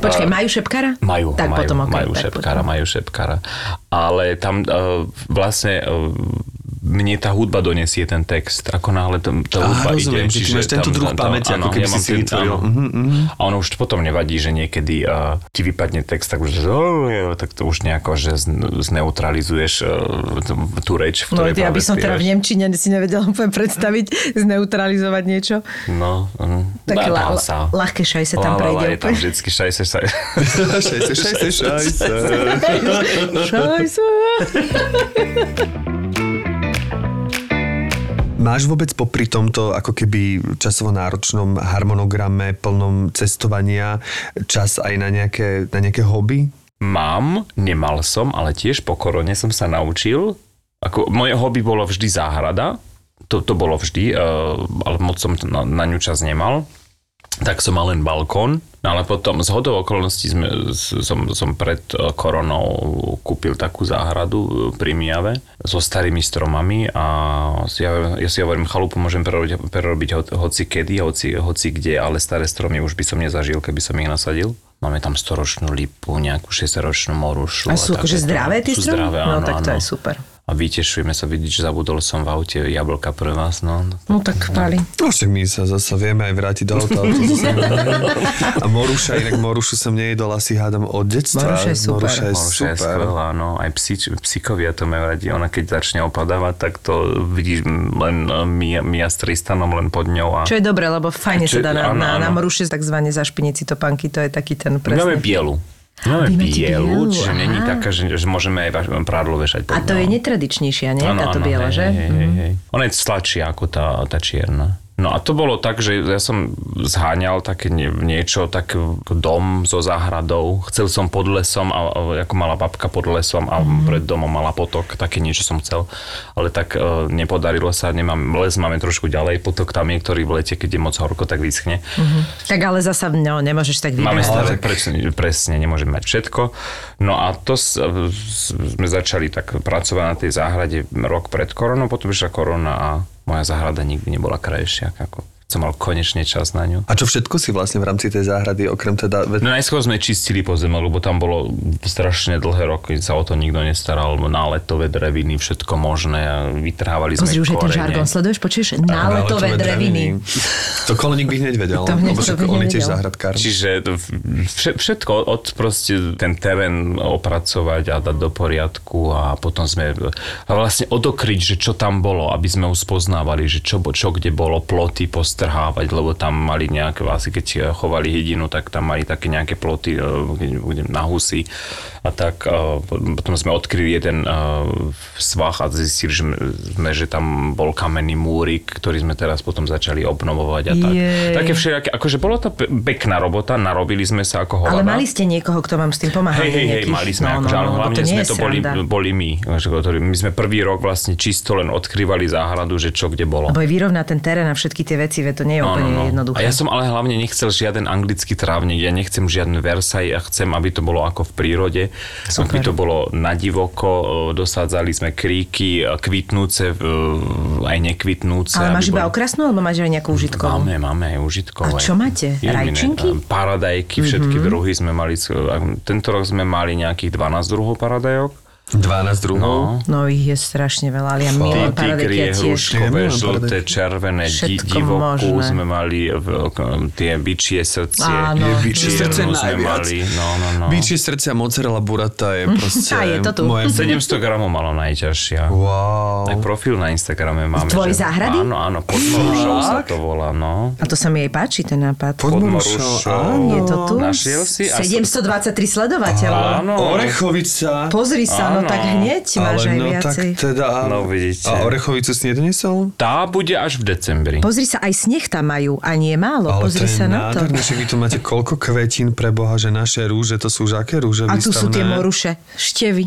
[0.01, 0.97] Počkaj, A- majú šepkára?
[1.05, 2.69] Majú, tak majú, potom, okay, majú tak šepkára, potom.
[2.73, 3.35] majú šepkára.
[3.93, 6.09] Ale tam uh, vlastne uh,
[6.81, 10.33] mne tá hudba donesie ten text, ako náhle tam tá Á, hudba rozumiem, ide.
[10.33, 12.55] že ty máš tento druh pamäti, ako keby si si ten- vytvoril.
[12.57, 13.19] Mhm, mhm.
[13.31, 17.05] A ono už potom nevadí, že niekedy uh, ti vypadne text, tak už, že, oh,
[17.33, 20.39] tak to už nejako, že zn- zneutralizuješ uh,
[20.81, 22.23] tú, reč, v No, ktorej ja by som teda v.
[22.25, 24.05] Nemčine si nevedela úplne predstaviť,
[24.43, 25.55] zneutralizovať niečo.
[25.87, 27.67] No, um, Také dá la, sa.
[27.67, 30.15] la, ľahké šajse tam prejde je tam vždycky šajse, šajse.
[30.79, 32.05] šajse, šajse, šajse.
[33.45, 34.05] Šajse.
[38.39, 43.99] Máš vôbec popri tomto ako keby časovo náročnom harmonograme plnom cestovania
[44.47, 46.47] čas aj na nejaké, na nejaké hobby?
[46.79, 50.39] Mám, nemal som, ale tiež po korone som sa naučil.
[50.79, 52.79] Ako, moje hobby bolo vždy záhrada.
[53.27, 54.55] To, to bolo vždy, uh,
[54.87, 56.63] ale moc som na, na ňu čas nemal.
[57.43, 58.63] Tak som mal len balkón.
[58.79, 62.63] No ale potom z hodou okolností sme, som, som pred eh, koronou
[63.27, 67.05] kúpil takú záhradu eh, pri Mijave so starými stromami a
[67.75, 72.23] ja, ja si hovorím, chalupu môžem prerobiť, prerobiť ho, hoci kedy, hoci, hoci kde, ale
[72.23, 74.55] staré stromy už by som nezažil, keby som ich nasadil.
[74.79, 77.67] Máme tam storočnú lipu, nejakú 6-ročnú morušu.
[77.67, 79.11] A sú akože zdravé tie stromy?
[79.11, 79.77] zdravé, No áno, tak to áno.
[79.77, 80.15] je super.
[80.49, 83.61] A vytešujeme sa vidieť, že zabudol som v aute jablka pre vás.
[83.61, 84.81] No, No tak páli.
[84.97, 86.97] No však my sa zase vieme aj vrátiť do auta.
[86.97, 88.01] to neviem.
[88.57, 91.53] A Moruša, inak Morušu som nejedol asi hádam od detstva.
[91.53, 91.93] Moruša je super.
[92.01, 92.97] Moruša je Moruša je super.
[92.97, 93.49] skvelá, no.
[93.55, 95.29] Aj psi, psíkovia to majú radi.
[95.29, 100.09] Ona keď začne opadávať, tak to vidíš len eh, Mia, Mia s Tristanom len pod
[100.09, 100.33] ňou.
[100.33, 100.49] A...
[100.49, 102.41] Čo je dobré, lebo fajne Čo- sa dá na, áno, na, na áno.
[102.41, 105.61] moruše takzvané zašpiniť si topánky, to je taký ten My máme bielu.
[106.07, 107.39] Máme máte bielu, bielu, čiže aha.
[107.39, 108.71] není taká, že, že môžeme aj
[109.03, 110.13] prádlo vešať A pod to je ňou.
[110.15, 111.03] netradičnejšia, nie?
[111.03, 111.85] Áno, Táto áno, biela, hej, že?
[111.91, 112.51] Hej, hej, hej.
[112.71, 114.79] Ona je sladšia ako tá, tá čierna.
[114.99, 118.75] No a to bolo tak, že ja som zháňal také nie, niečo, tak
[119.07, 120.59] dom so záhradou.
[120.67, 123.87] Chcel som pod lesom, a, a, ako mala babka pod lesom a mm.
[123.87, 125.87] pred domom mala potok, také niečo som chcel.
[126.35, 130.31] Ale tak e, nepodarilo sa, nemám, les máme trošku ďalej, potok tam je, ktorý v
[130.43, 131.79] lete, keď je moc horko, tak vyschne.
[132.51, 134.27] Tak ale zasa, no, nemôžeš tak Máme vybrať.
[134.27, 136.41] staré, presne, presne, nemôžeme mať všetko.
[136.99, 137.79] No a to s,
[138.75, 142.89] sme začali tak pracovať na tej záhrade rok pred koronou, potom išla korona a
[143.29, 144.97] moja záhrada nikdy nebola krajšia.
[144.97, 146.85] Ako som mal konečne čas na ňu.
[146.85, 149.25] A čo všetko si vlastne v rámci tej záhrady, okrem teda...
[149.25, 151.49] No najskôr sme čistili pozemok, lebo tam bolo
[151.81, 157.33] strašne dlhé roky, sa o to nikto nestaral, náletové dreviny, všetko možné a vytrhávali sme
[157.33, 158.67] Pozri, už je ten žargon, sleduješ, počuješ?
[158.77, 160.21] Náletové dreviny.
[160.85, 163.33] To koleník by hneď vedel, To hneď lebo však on je tiež záhradkár.
[163.33, 163.69] Čiže
[164.53, 169.97] všetko od proste ten terén opracovať a dať do poriadku a potom sme
[170.45, 174.29] a vlastne odokryť, že čo tam bolo, aby sme už spoznávali, že čo, čo kde
[174.29, 175.09] bolo, ploty
[175.39, 179.95] postrhávať, lebo tam mali nejaké, asi keď chovali hydinu, tak tam mali také nejaké ploty
[179.95, 179.99] e,
[180.35, 181.47] kde na husy
[182.03, 182.83] a tak e,
[183.15, 184.27] potom sme odkryli jeden
[185.15, 186.23] svah a zistili že
[186.75, 190.91] sme, že tam bol kamenný múrik, ktorý sme teraz potom začali obnovovať a tak.
[190.91, 191.33] Jej.
[191.37, 194.75] Také všelijaké, akože bolo to pe- pekná robota, narobili sme sa ako hovada.
[194.75, 196.43] Ale mali ste niekoho, kto vám s tým pomáhal?
[196.43, 198.57] Hej, hej, hej, mali sme, no, akože, ale no, hlavne to sme je to boli,
[198.83, 199.31] boli my.
[199.55, 203.53] že ktorí- My sme prvý rok vlastne čisto len odkrývali záhradu, že čo kde bolo.
[203.53, 205.91] Lebo aj vyrovnať ten terén a všetky tie veci, veď to nie je No, úplne
[206.09, 206.37] jednoduché.
[206.41, 210.49] A ja som ale hlavne nechcel žiaden anglický trávnik, ja nechcem žiaden Versailles, ja chcem,
[210.51, 211.83] aby to bolo ako v prírode,
[212.25, 212.49] Super.
[212.49, 216.85] aby to bolo na divoko, e, dosádzali sme kríky, e, kvitnúce, e,
[217.69, 218.57] aj nekvitnúce.
[218.57, 220.65] Ale máš iba boli- okrasnú, alebo máš aj nejakú užitkovú?
[220.65, 221.69] Máme, máme aj užitkové.
[221.69, 222.41] A čo máte?
[222.41, 223.07] Iluminé, Rajčinky?
[223.13, 224.47] Tam Paradajky, všetky mm-hmm.
[224.49, 225.13] druhy sme mali.
[225.85, 228.48] Tento rok sme mali nejakých 12 druhov paradajok.
[228.71, 228.85] 12
[229.19, 229.81] druhov.
[229.81, 229.81] No.
[229.83, 232.35] No ich je strašne veľa, ale ja milujem paradajky tiež.
[232.39, 235.01] hruškové, žlté, červené, di- divokú
[235.33, 235.41] možné.
[235.43, 236.27] sme mali, v,
[236.91, 238.05] tie bičie srdcie.
[238.05, 238.39] Áno.
[238.39, 239.81] Je bičie srdce sme najviac.
[239.81, 240.65] mali, no, no, no.
[240.67, 243.41] Bičie srdce a mozzarella burrata je proste A je to tu.
[243.43, 243.73] moje...
[243.89, 245.49] 700 gramov malo najťažšia.
[245.49, 246.27] Wow.
[246.27, 247.67] Aj profil na Instagrame máme.
[247.67, 248.37] tvojej že- záhrady?
[248.39, 250.77] Áno, áno, pod Morušou sa to volá, no.
[250.77, 252.15] A to sa mi jej páči, ten nápad.
[252.15, 253.17] Pod Pod Morušou, Morušou.
[253.25, 253.49] áno.
[253.49, 253.95] Je to tu?
[253.97, 254.67] Našiel si?
[254.67, 256.43] A- 723 sledovateľov.
[256.59, 256.73] Áno.
[256.93, 257.89] Orechovica.
[257.89, 258.69] Pozri sa, no Áno.
[258.69, 260.29] tak hneď máš aj no viacej.
[260.31, 260.65] tak teda...
[260.85, 261.47] No, vidíte.
[261.47, 262.91] A orechovicu si nedoniesol?
[262.95, 264.37] Tá bude až v decembri.
[264.39, 266.51] Pozri sa, aj sneh tam majú a nie málo.
[266.51, 267.43] Ale Pozri to je sa na to.
[267.45, 270.79] nádherné, že vy tu máte koľko kvetín pre Boha, že naše rúže, to sú už
[270.79, 271.95] aké rúže A tu sú tie výstavné?
[271.95, 273.05] moruše, števy.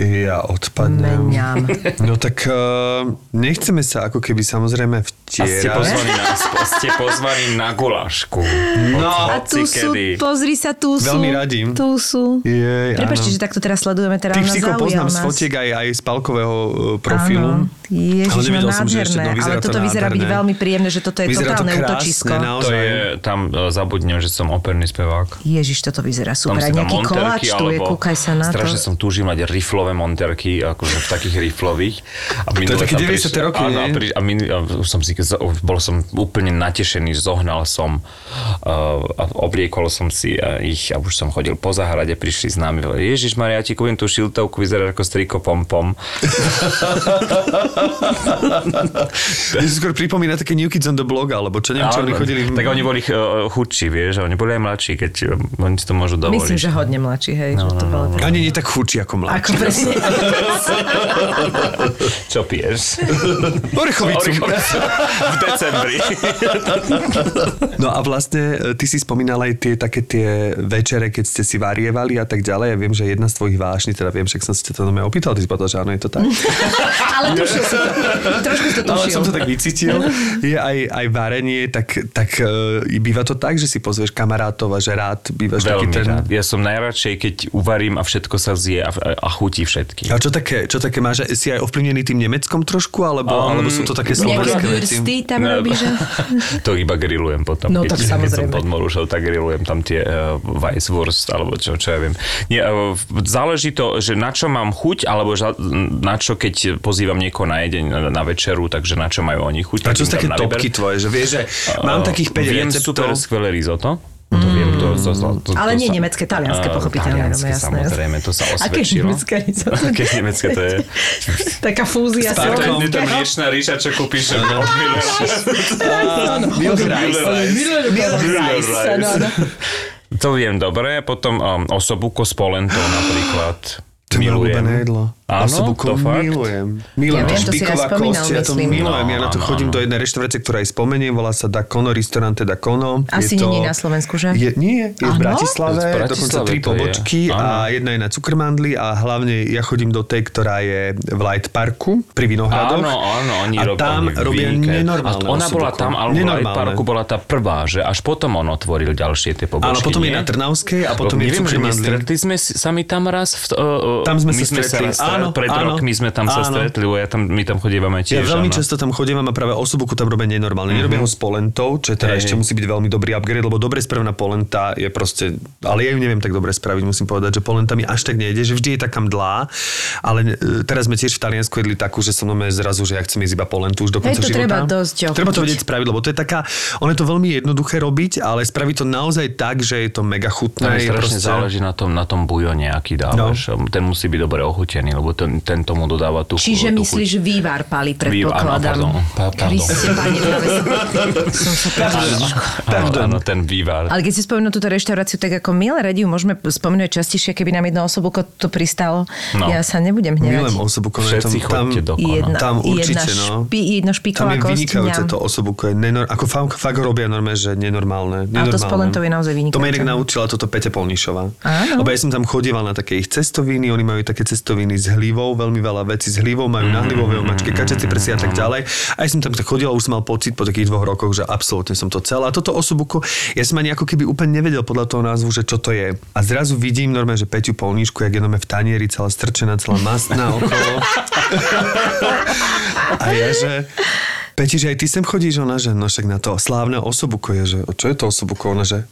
[0.00, 1.28] Ja odpadnem.
[1.28, 1.68] Meniam.
[2.00, 3.04] No tak uh,
[3.36, 5.04] nechceme sa ako keby samozrejme
[5.38, 6.26] A ste pozvaní na,
[6.66, 8.42] ste pozvaní na gulášku.
[8.98, 9.30] No.
[9.30, 10.18] A tu sú, kedy.
[10.18, 11.06] pozri sa, tu sú.
[11.06, 11.62] Veľmi radi.
[11.70, 12.42] Tu sú.
[12.42, 15.24] Jej, Prepačte, že takto teraz sledujeme, teda Tých psíkov poznám z nás.
[15.24, 17.50] fotiek aj, aj z palkového uh, profilu.
[17.62, 17.79] Áno.
[17.90, 19.34] Ježiš, Ale nevedel no som, že ešte, nádherné.
[19.34, 21.74] no, vyzerá ale to toto vyzerá byť veľmi príjemné, že toto je Vyzerá to totálne
[21.74, 22.32] krásne, útočisko.
[22.38, 22.62] naozaj.
[22.62, 25.28] To je, tam e, zabudnem, že som operný spevák.
[25.42, 26.70] Ježiš, toto vyzerá Tam super.
[26.70, 28.54] dám nejaký koláč tu je, kúkaj sa na to.
[28.54, 31.96] strašne som túžil mať riflové monterky, akože v takých riflových.
[32.46, 33.46] A To je také tam 90.
[33.50, 35.18] roky, áno, a, pri, a, min, a som si,
[35.66, 41.10] bol som úplne natešený, zohnal som uh, a obliekol som si uh, ich a už
[41.10, 44.94] som chodil po záhrade, prišli s nami, Ježiš Maria, ja ti kúpim tú šiltovku, vyzerá
[44.94, 45.98] ako striko pom pom.
[49.60, 52.12] Mne si skôr pripomína také New Kids on the Blog, alebo čo neviem, čo oni
[52.14, 52.40] chodili...
[52.50, 55.86] Tak oni boli uh, chudší, vieš, a oni boli aj mladší, keď uh, oni si
[55.86, 56.40] to môžu dovoliť.
[56.40, 57.52] Myslím, že hodne mladší, hej.
[57.56, 59.40] No, že to no, bolo no, tak- Ani nie tak chudší ako mladší.
[59.40, 59.92] Ako presne.
[62.32, 62.80] Čo piješ?
[63.80, 64.30] Orechovicu.
[65.20, 65.96] v decembri.
[67.80, 71.56] No a vlastne e, ty si spomínal aj tie také tie večere, keď ste si
[71.56, 72.74] varievali a tak ďalej.
[72.74, 75.34] Ja viem, že jedna z tvojich vášní, teda viem, však som si to nome opýtal,
[75.34, 76.24] ty si povedal, že áno, je to tak.
[77.18, 77.78] Ale tušil to.
[78.46, 80.02] Trošku to Ale som to tak vycítil.
[80.42, 84.78] Je aj, aj varenie, tak, tak uh, býva to tak, že si pozveš kamarátov a
[84.78, 86.04] že rád bývaš taký Veľmi ten...
[86.06, 86.24] rád.
[86.30, 90.10] Ja som najradšej, keď uvarím a všetko sa zje a, a chutí všetky.
[90.10, 91.26] A čo také, čo také máš?
[91.34, 95.22] Si aj ovplyvnený tým Nemeckom trošku, alebo, Um, alebo sú to také slovenské veci?
[95.24, 95.80] tam robíš?
[95.80, 95.88] že?
[96.66, 97.72] to iba grillujem potom.
[97.72, 98.52] No, keď, tak keď som samozrejme.
[98.52, 102.14] pod Morušou, tak grillujem tam tie uh, Weisswurst, alebo čo, čo ja viem.
[102.52, 105.32] Nie, uh, záleží to, že na čo mám chuť, alebo
[106.00, 109.60] na čo, keď pozývam niekoho na jedeň, na, na večeru, takže na čo majú oni
[109.60, 109.84] chuť.
[109.84, 110.98] A čo sú také topky tvoje?
[110.98, 111.40] Že vieš, že
[111.80, 112.86] mám takých 5 Viem receptov.
[112.86, 113.98] super skvelé risotto.
[114.30, 117.50] To viem, to, to, to, to, Ale nie sa- nemecké, talianské, Uh, pochopiteľne, Talianské, no,
[117.50, 117.66] jasné.
[117.82, 119.04] samozrejme, to sa Aké osvedčilo.
[119.04, 119.84] nemecké risotto?
[119.90, 120.74] Aké nemecké to je?
[121.66, 123.10] Taká fúzia S To je slovenského.
[123.10, 124.62] mliečná ríša, čo kúpiš od áno.
[130.12, 133.82] To viem dobre, potom um, osobuko s polentou napríklad.
[134.06, 135.14] To je obľúbené jedlo.
[135.32, 136.22] Áno, Osobuko to fakt?
[136.22, 136.66] milujem.
[136.94, 138.68] Milujem Ja viem, to to si špiková kosť, ja to myslím.
[138.72, 139.06] milujem.
[139.06, 139.74] Ja na to No, chodím áno.
[139.74, 143.06] do jednej reštaurácie, ktorá aj spomeniem, volá sa Dakono, Ristorante Dakono.
[143.08, 144.34] Asi je to, není na Slovensku, že?
[144.34, 145.22] Je, nie, je v Áno?
[145.22, 146.66] Bratislave, V Bratislave dokonca tri to je.
[146.74, 151.20] pobočky a jedna je na Cukrmandli a hlavne ja chodím do tej, ktorá je v
[151.20, 152.80] Light Parku pri Vinohradoch.
[152.80, 156.42] Áno, áno, oni a tam robia nenormálne ona bola tam, ale v Light.
[156.50, 159.70] Parku bola tá prvá, že až potom on otvoril ďalšie tie pobočky.
[159.70, 160.16] Áno, potom je nie?
[160.16, 161.70] na Trnavskej a potom je v neviem, že Cukrmandli.
[161.70, 164.90] nestretli sme si- sa my tam raz v, uh, Tam sme sa stretli.
[165.20, 166.48] Áno, pred áno, rokmi sme tam sa áno.
[166.48, 168.28] stretli, lebo ja tam, my tam chodívame Ja tiež.
[168.28, 168.56] veľmi áno.
[168.56, 170.72] často tam chodím a práve osobuku tam robia nenormálne.
[170.72, 170.80] Mm-hmm.
[170.80, 173.78] Nerobia ho s polentou, čo je teda ešte musí byť veľmi dobrý upgrade, lebo dobre
[173.80, 177.76] spravená polenta je proste, ale ja ju neviem tak dobre spraviť, musím povedať, že polenta
[177.76, 179.46] mi až tak nejde, že vždy je taká mdlá,
[180.00, 183.20] ale e, teraz sme tiež v Taliansku jedli takú, že som zrazu, že ja chcem
[183.20, 184.38] jesť iba polentu už do konca to života.
[184.38, 185.44] treba dosť Treba to ochutiť.
[185.44, 186.38] vedieť spraviť, lebo to je taká,
[186.80, 190.30] ono je to veľmi jednoduché robiť, ale spraviť to naozaj tak, že je to mega
[190.32, 190.80] chutné.
[190.80, 193.52] Je strašne proste- záleží na tom, na tom bujone, aký dávaš.
[193.52, 193.66] No.
[193.68, 197.66] Ten musí byť dobre ochutený, lebo ten, ten tomu dodáva tú Čiže tú myslíš vývar
[197.66, 198.76] pali, predpokladám.
[198.78, 199.48] áno, pardon, pa- pardon.
[199.50, 200.64] Kriste, pani, práve som,
[201.30, 202.70] som sa chuť.
[202.70, 203.90] Áno, áno, ten vývar.
[203.90, 207.64] Ale keď si spomenul túto reštauráciu, tak ako milé radiu môžeme spomenúť častejšie, keby nám
[207.68, 209.06] jedno osobu to pristalo.
[209.34, 209.46] No.
[209.48, 210.50] Ja sa nebudem hnevať.
[210.50, 211.00] Milém osobuko.
[211.00, 211.94] Všetci chodte do.
[212.00, 213.44] Jedna, Tam určite, jedna, no.
[213.46, 215.68] špi, jedno Tam je vynikajúce to osobuko.
[215.70, 218.28] Je nenor- ako fakt, fakt robia normálne, že nenormálne.
[218.30, 218.70] Ale to s nenormálne.
[218.70, 219.56] polentou je naozaj vynikajúce.
[219.56, 221.22] To ma inak naučila toto Peťa Polnišová.
[221.42, 221.74] Áno.
[221.82, 225.32] Lebo ja som tam chodieval na také ich cestoviny, oni majú také cestoviny s hlivou,
[225.32, 228.68] veľmi veľa vecí s hlivou, majú na hlivové omačky, kačacie prsia a tak ďalej.
[229.00, 231.16] A ja som tam tak chodil a už som mal pocit po takých dvoch rokoch,
[231.16, 232.28] že absolútne som to celé.
[232.28, 233.00] A toto osobuko,
[233.32, 235.96] ja som ani ako keby úplne nevedel podľa toho názvu, že čo to je.
[235.96, 240.36] A zrazu vidím normálne, že Peťu Polnišku, jak je v tanieri, celá strčená, celá mastná
[240.36, 240.72] okolo.
[243.00, 243.64] A ja, že...
[244.36, 247.44] Peti, že aj ty sem chodíš, ona, že no však na to slávne osobuko je,
[247.44, 248.88] že čo je to osobuko, ona, že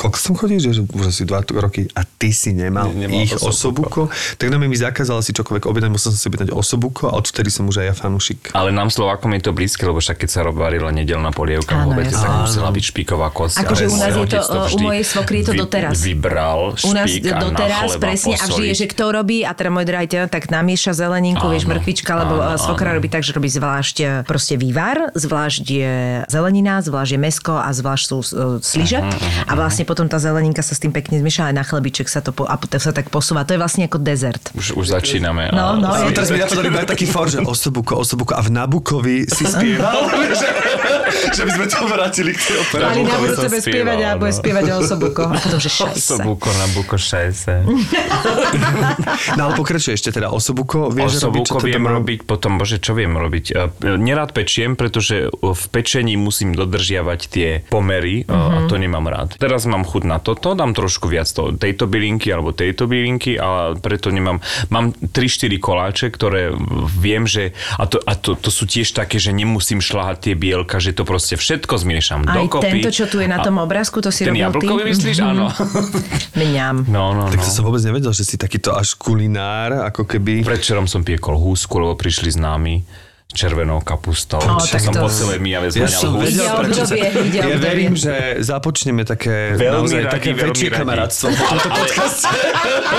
[0.00, 3.36] koľko sem chodíš, že už asi dva roky a ty si nemal, Ne- nemal ich
[3.36, 4.08] osobuko.
[4.08, 7.52] osobuko, tak nám mi zakázala si čokoľvek objednať, musel som si objednať osobuko a odvtedy
[7.52, 8.56] som už aj ja fanúšik.
[8.56, 12.16] Ale nám Slovákom je to blízke, lebo však keď sa varila nedelná polievka v obede,
[12.16, 13.60] tak musela byť špiková kosť.
[13.60, 16.00] Akože u nás je to, otec u mojej svokry je to doteraz.
[16.00, 19.44] Vybral U nás špík a na doteraz chleba presne a vždy je, že kto robí
[19.44, 22.96] a teda môj drahý tak namieša zeleninku, vieš, Áno, mrkvička, lebo áno, svokra áno.
[23.02, 25.94] robí tak, že robí zvlášť e, proste vývar, zvlášť je
[26.30, 28.24] zelenina, zvlášť je mesko a zvlášť sú uh,
[28.62, 28.98] sliže
[29.46, 32.30] a vlastne potom tá zeleninka sa s tým pekne zmieša aj na chlebiček sa to,
[32.30, 33.42] po, a to sa tak posúva.
[33.42, 34.54] To je vlastne ako dezert.
[34.54, 35.50] Už, už začíname.
[35.50, 38.54] No, no, A je teraz mi napadol iba taký for, že osobuko, osobuko a v
[38.54, 40.06] Nabukovi si spieval,
[41.36, 42.82] že, by sme to vrátili k tej opere.
[42.86, 44.38] Ali na budúce bude spievať a bude no.
[44.38, 45.22] spievať o osobuko.
[45.26, 46.14] A potom, že šajse.
[46.16, 47.54] Osobuko na buko šajse.
[49.38, 52.92] No ale pokračuje ešte teda osobuko, vieš robiť, Osobuko teda viem robiť, potom, bože, čo
[52.96, 53.44] viem robiť?
[53.52, 59.38] E, Nerád pečiem, pretože v pečení musím dodržiavať tie pomery a to nemám rád.
[59.38, 63.76] Teraz mám chuť na toto, dám trošku viac to, tejto bylinky alebo tejto bylinky a
[63.78, 64.42] preto nemám,
[64.72, 66.52] mám 3-4 koláče, ktoré
[66.90, 70.82] viem, že a, to, a to, to sú tiež také, že nemusím šľahať tie bielka,
[70.82, 72.84] že to proste všetko zmiešam Aj dokopy.
[72.84, 74.68] tento, čo tu je na tom obrázku, to si Ten robil ty?
[74.68, 75.16] jablkový myslíš?
[75.24, 75.48] Áno.
[76.40, 76.84] Mňam.
[76.84, 77.44] No, no, Tak no.
[77.44, 80.44] to som vôbec nevedel, že si takýto až kulinár, ako keby...
[80.44, 84.42] Predčerom som piekol húsku, lebo prišli známi s červenou kapustou.
[84.42, 86.26] O, Čo som to- po celej Mijave Ja som húsku.
[86.26, 86.94] vedel, prečo sa...
[87.30, 92.38] Ja verím, že započneme také, Veľmi naozaj, radi, také väčšie kamarátstvo po tomto podcaste.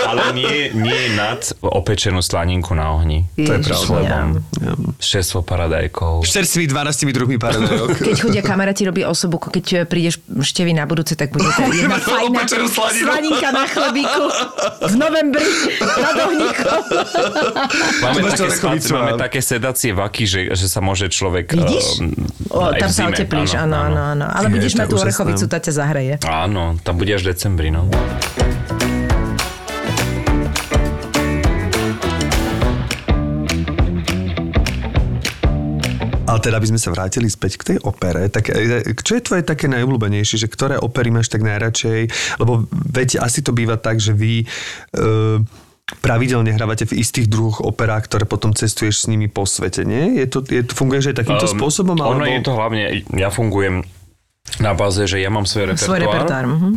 [0.08, 3.28] Ale nie, nie nad opečenú slaninku na ohni.
[3.36, 4.40] To je Ježiš, pravda.
[4.98, 6.24] S čerstvou paradajkou.
[6.24, 7.90] Čerstvý 12 druhými paradajok.
[8.08, 12.00] Keď chodia kamaráti, robí osobu, keď e, prídeš števy na budúce, tak bude to jedna
[12.00, 14.24] fajná slaninka na chlebíku
[14.88, 15.48] v novembri
[15.82, 16.80] nad ohníkom.
[18.02, 18.46] Máme také,
[18.94, 21.52] máme také sedacie vaky, že, že sa môže človek...
[21.54, 22.02] Vidíš?
[22.02, 24.26] ehm, O, tam sa oteplíš, áno, áno, áno.
[24.28, 26.14] Ale Je, budeš mať tú orechovicu, tá ťa zahreje.
[26.28, 27.88] Áno, tam bude až decembri, no.
[36.32, 39.44] Ale teda, aby sme sa vrátili späť k tej opere, tak e, čo je tvoje
[39.44, 42.08] také najobľúbenejšie, že ktoré opery máš tak najradšej?
[42.40, 44.48] Lebo veď asi to býva tak, že vy...
[44.96, 45.44] E,
[46.00, 50.16] pravidelne hrávate v istých druhoch operách, ktoré potom cestuješ s nimi po svete, nie?
[50.22, 51.96] Je to, je to, funguješ aj takýmto Ehm, spôsobom?
[52.00, 52.32] Ono alebo...
[52.32, 53.84] je to hlavne, ja fungujem
[54.64, 55.88] na báze, že ja mám svoj repertoár.
[55.88, 56.46] Svoj repertoár.
[56.48, 56.72] mhm.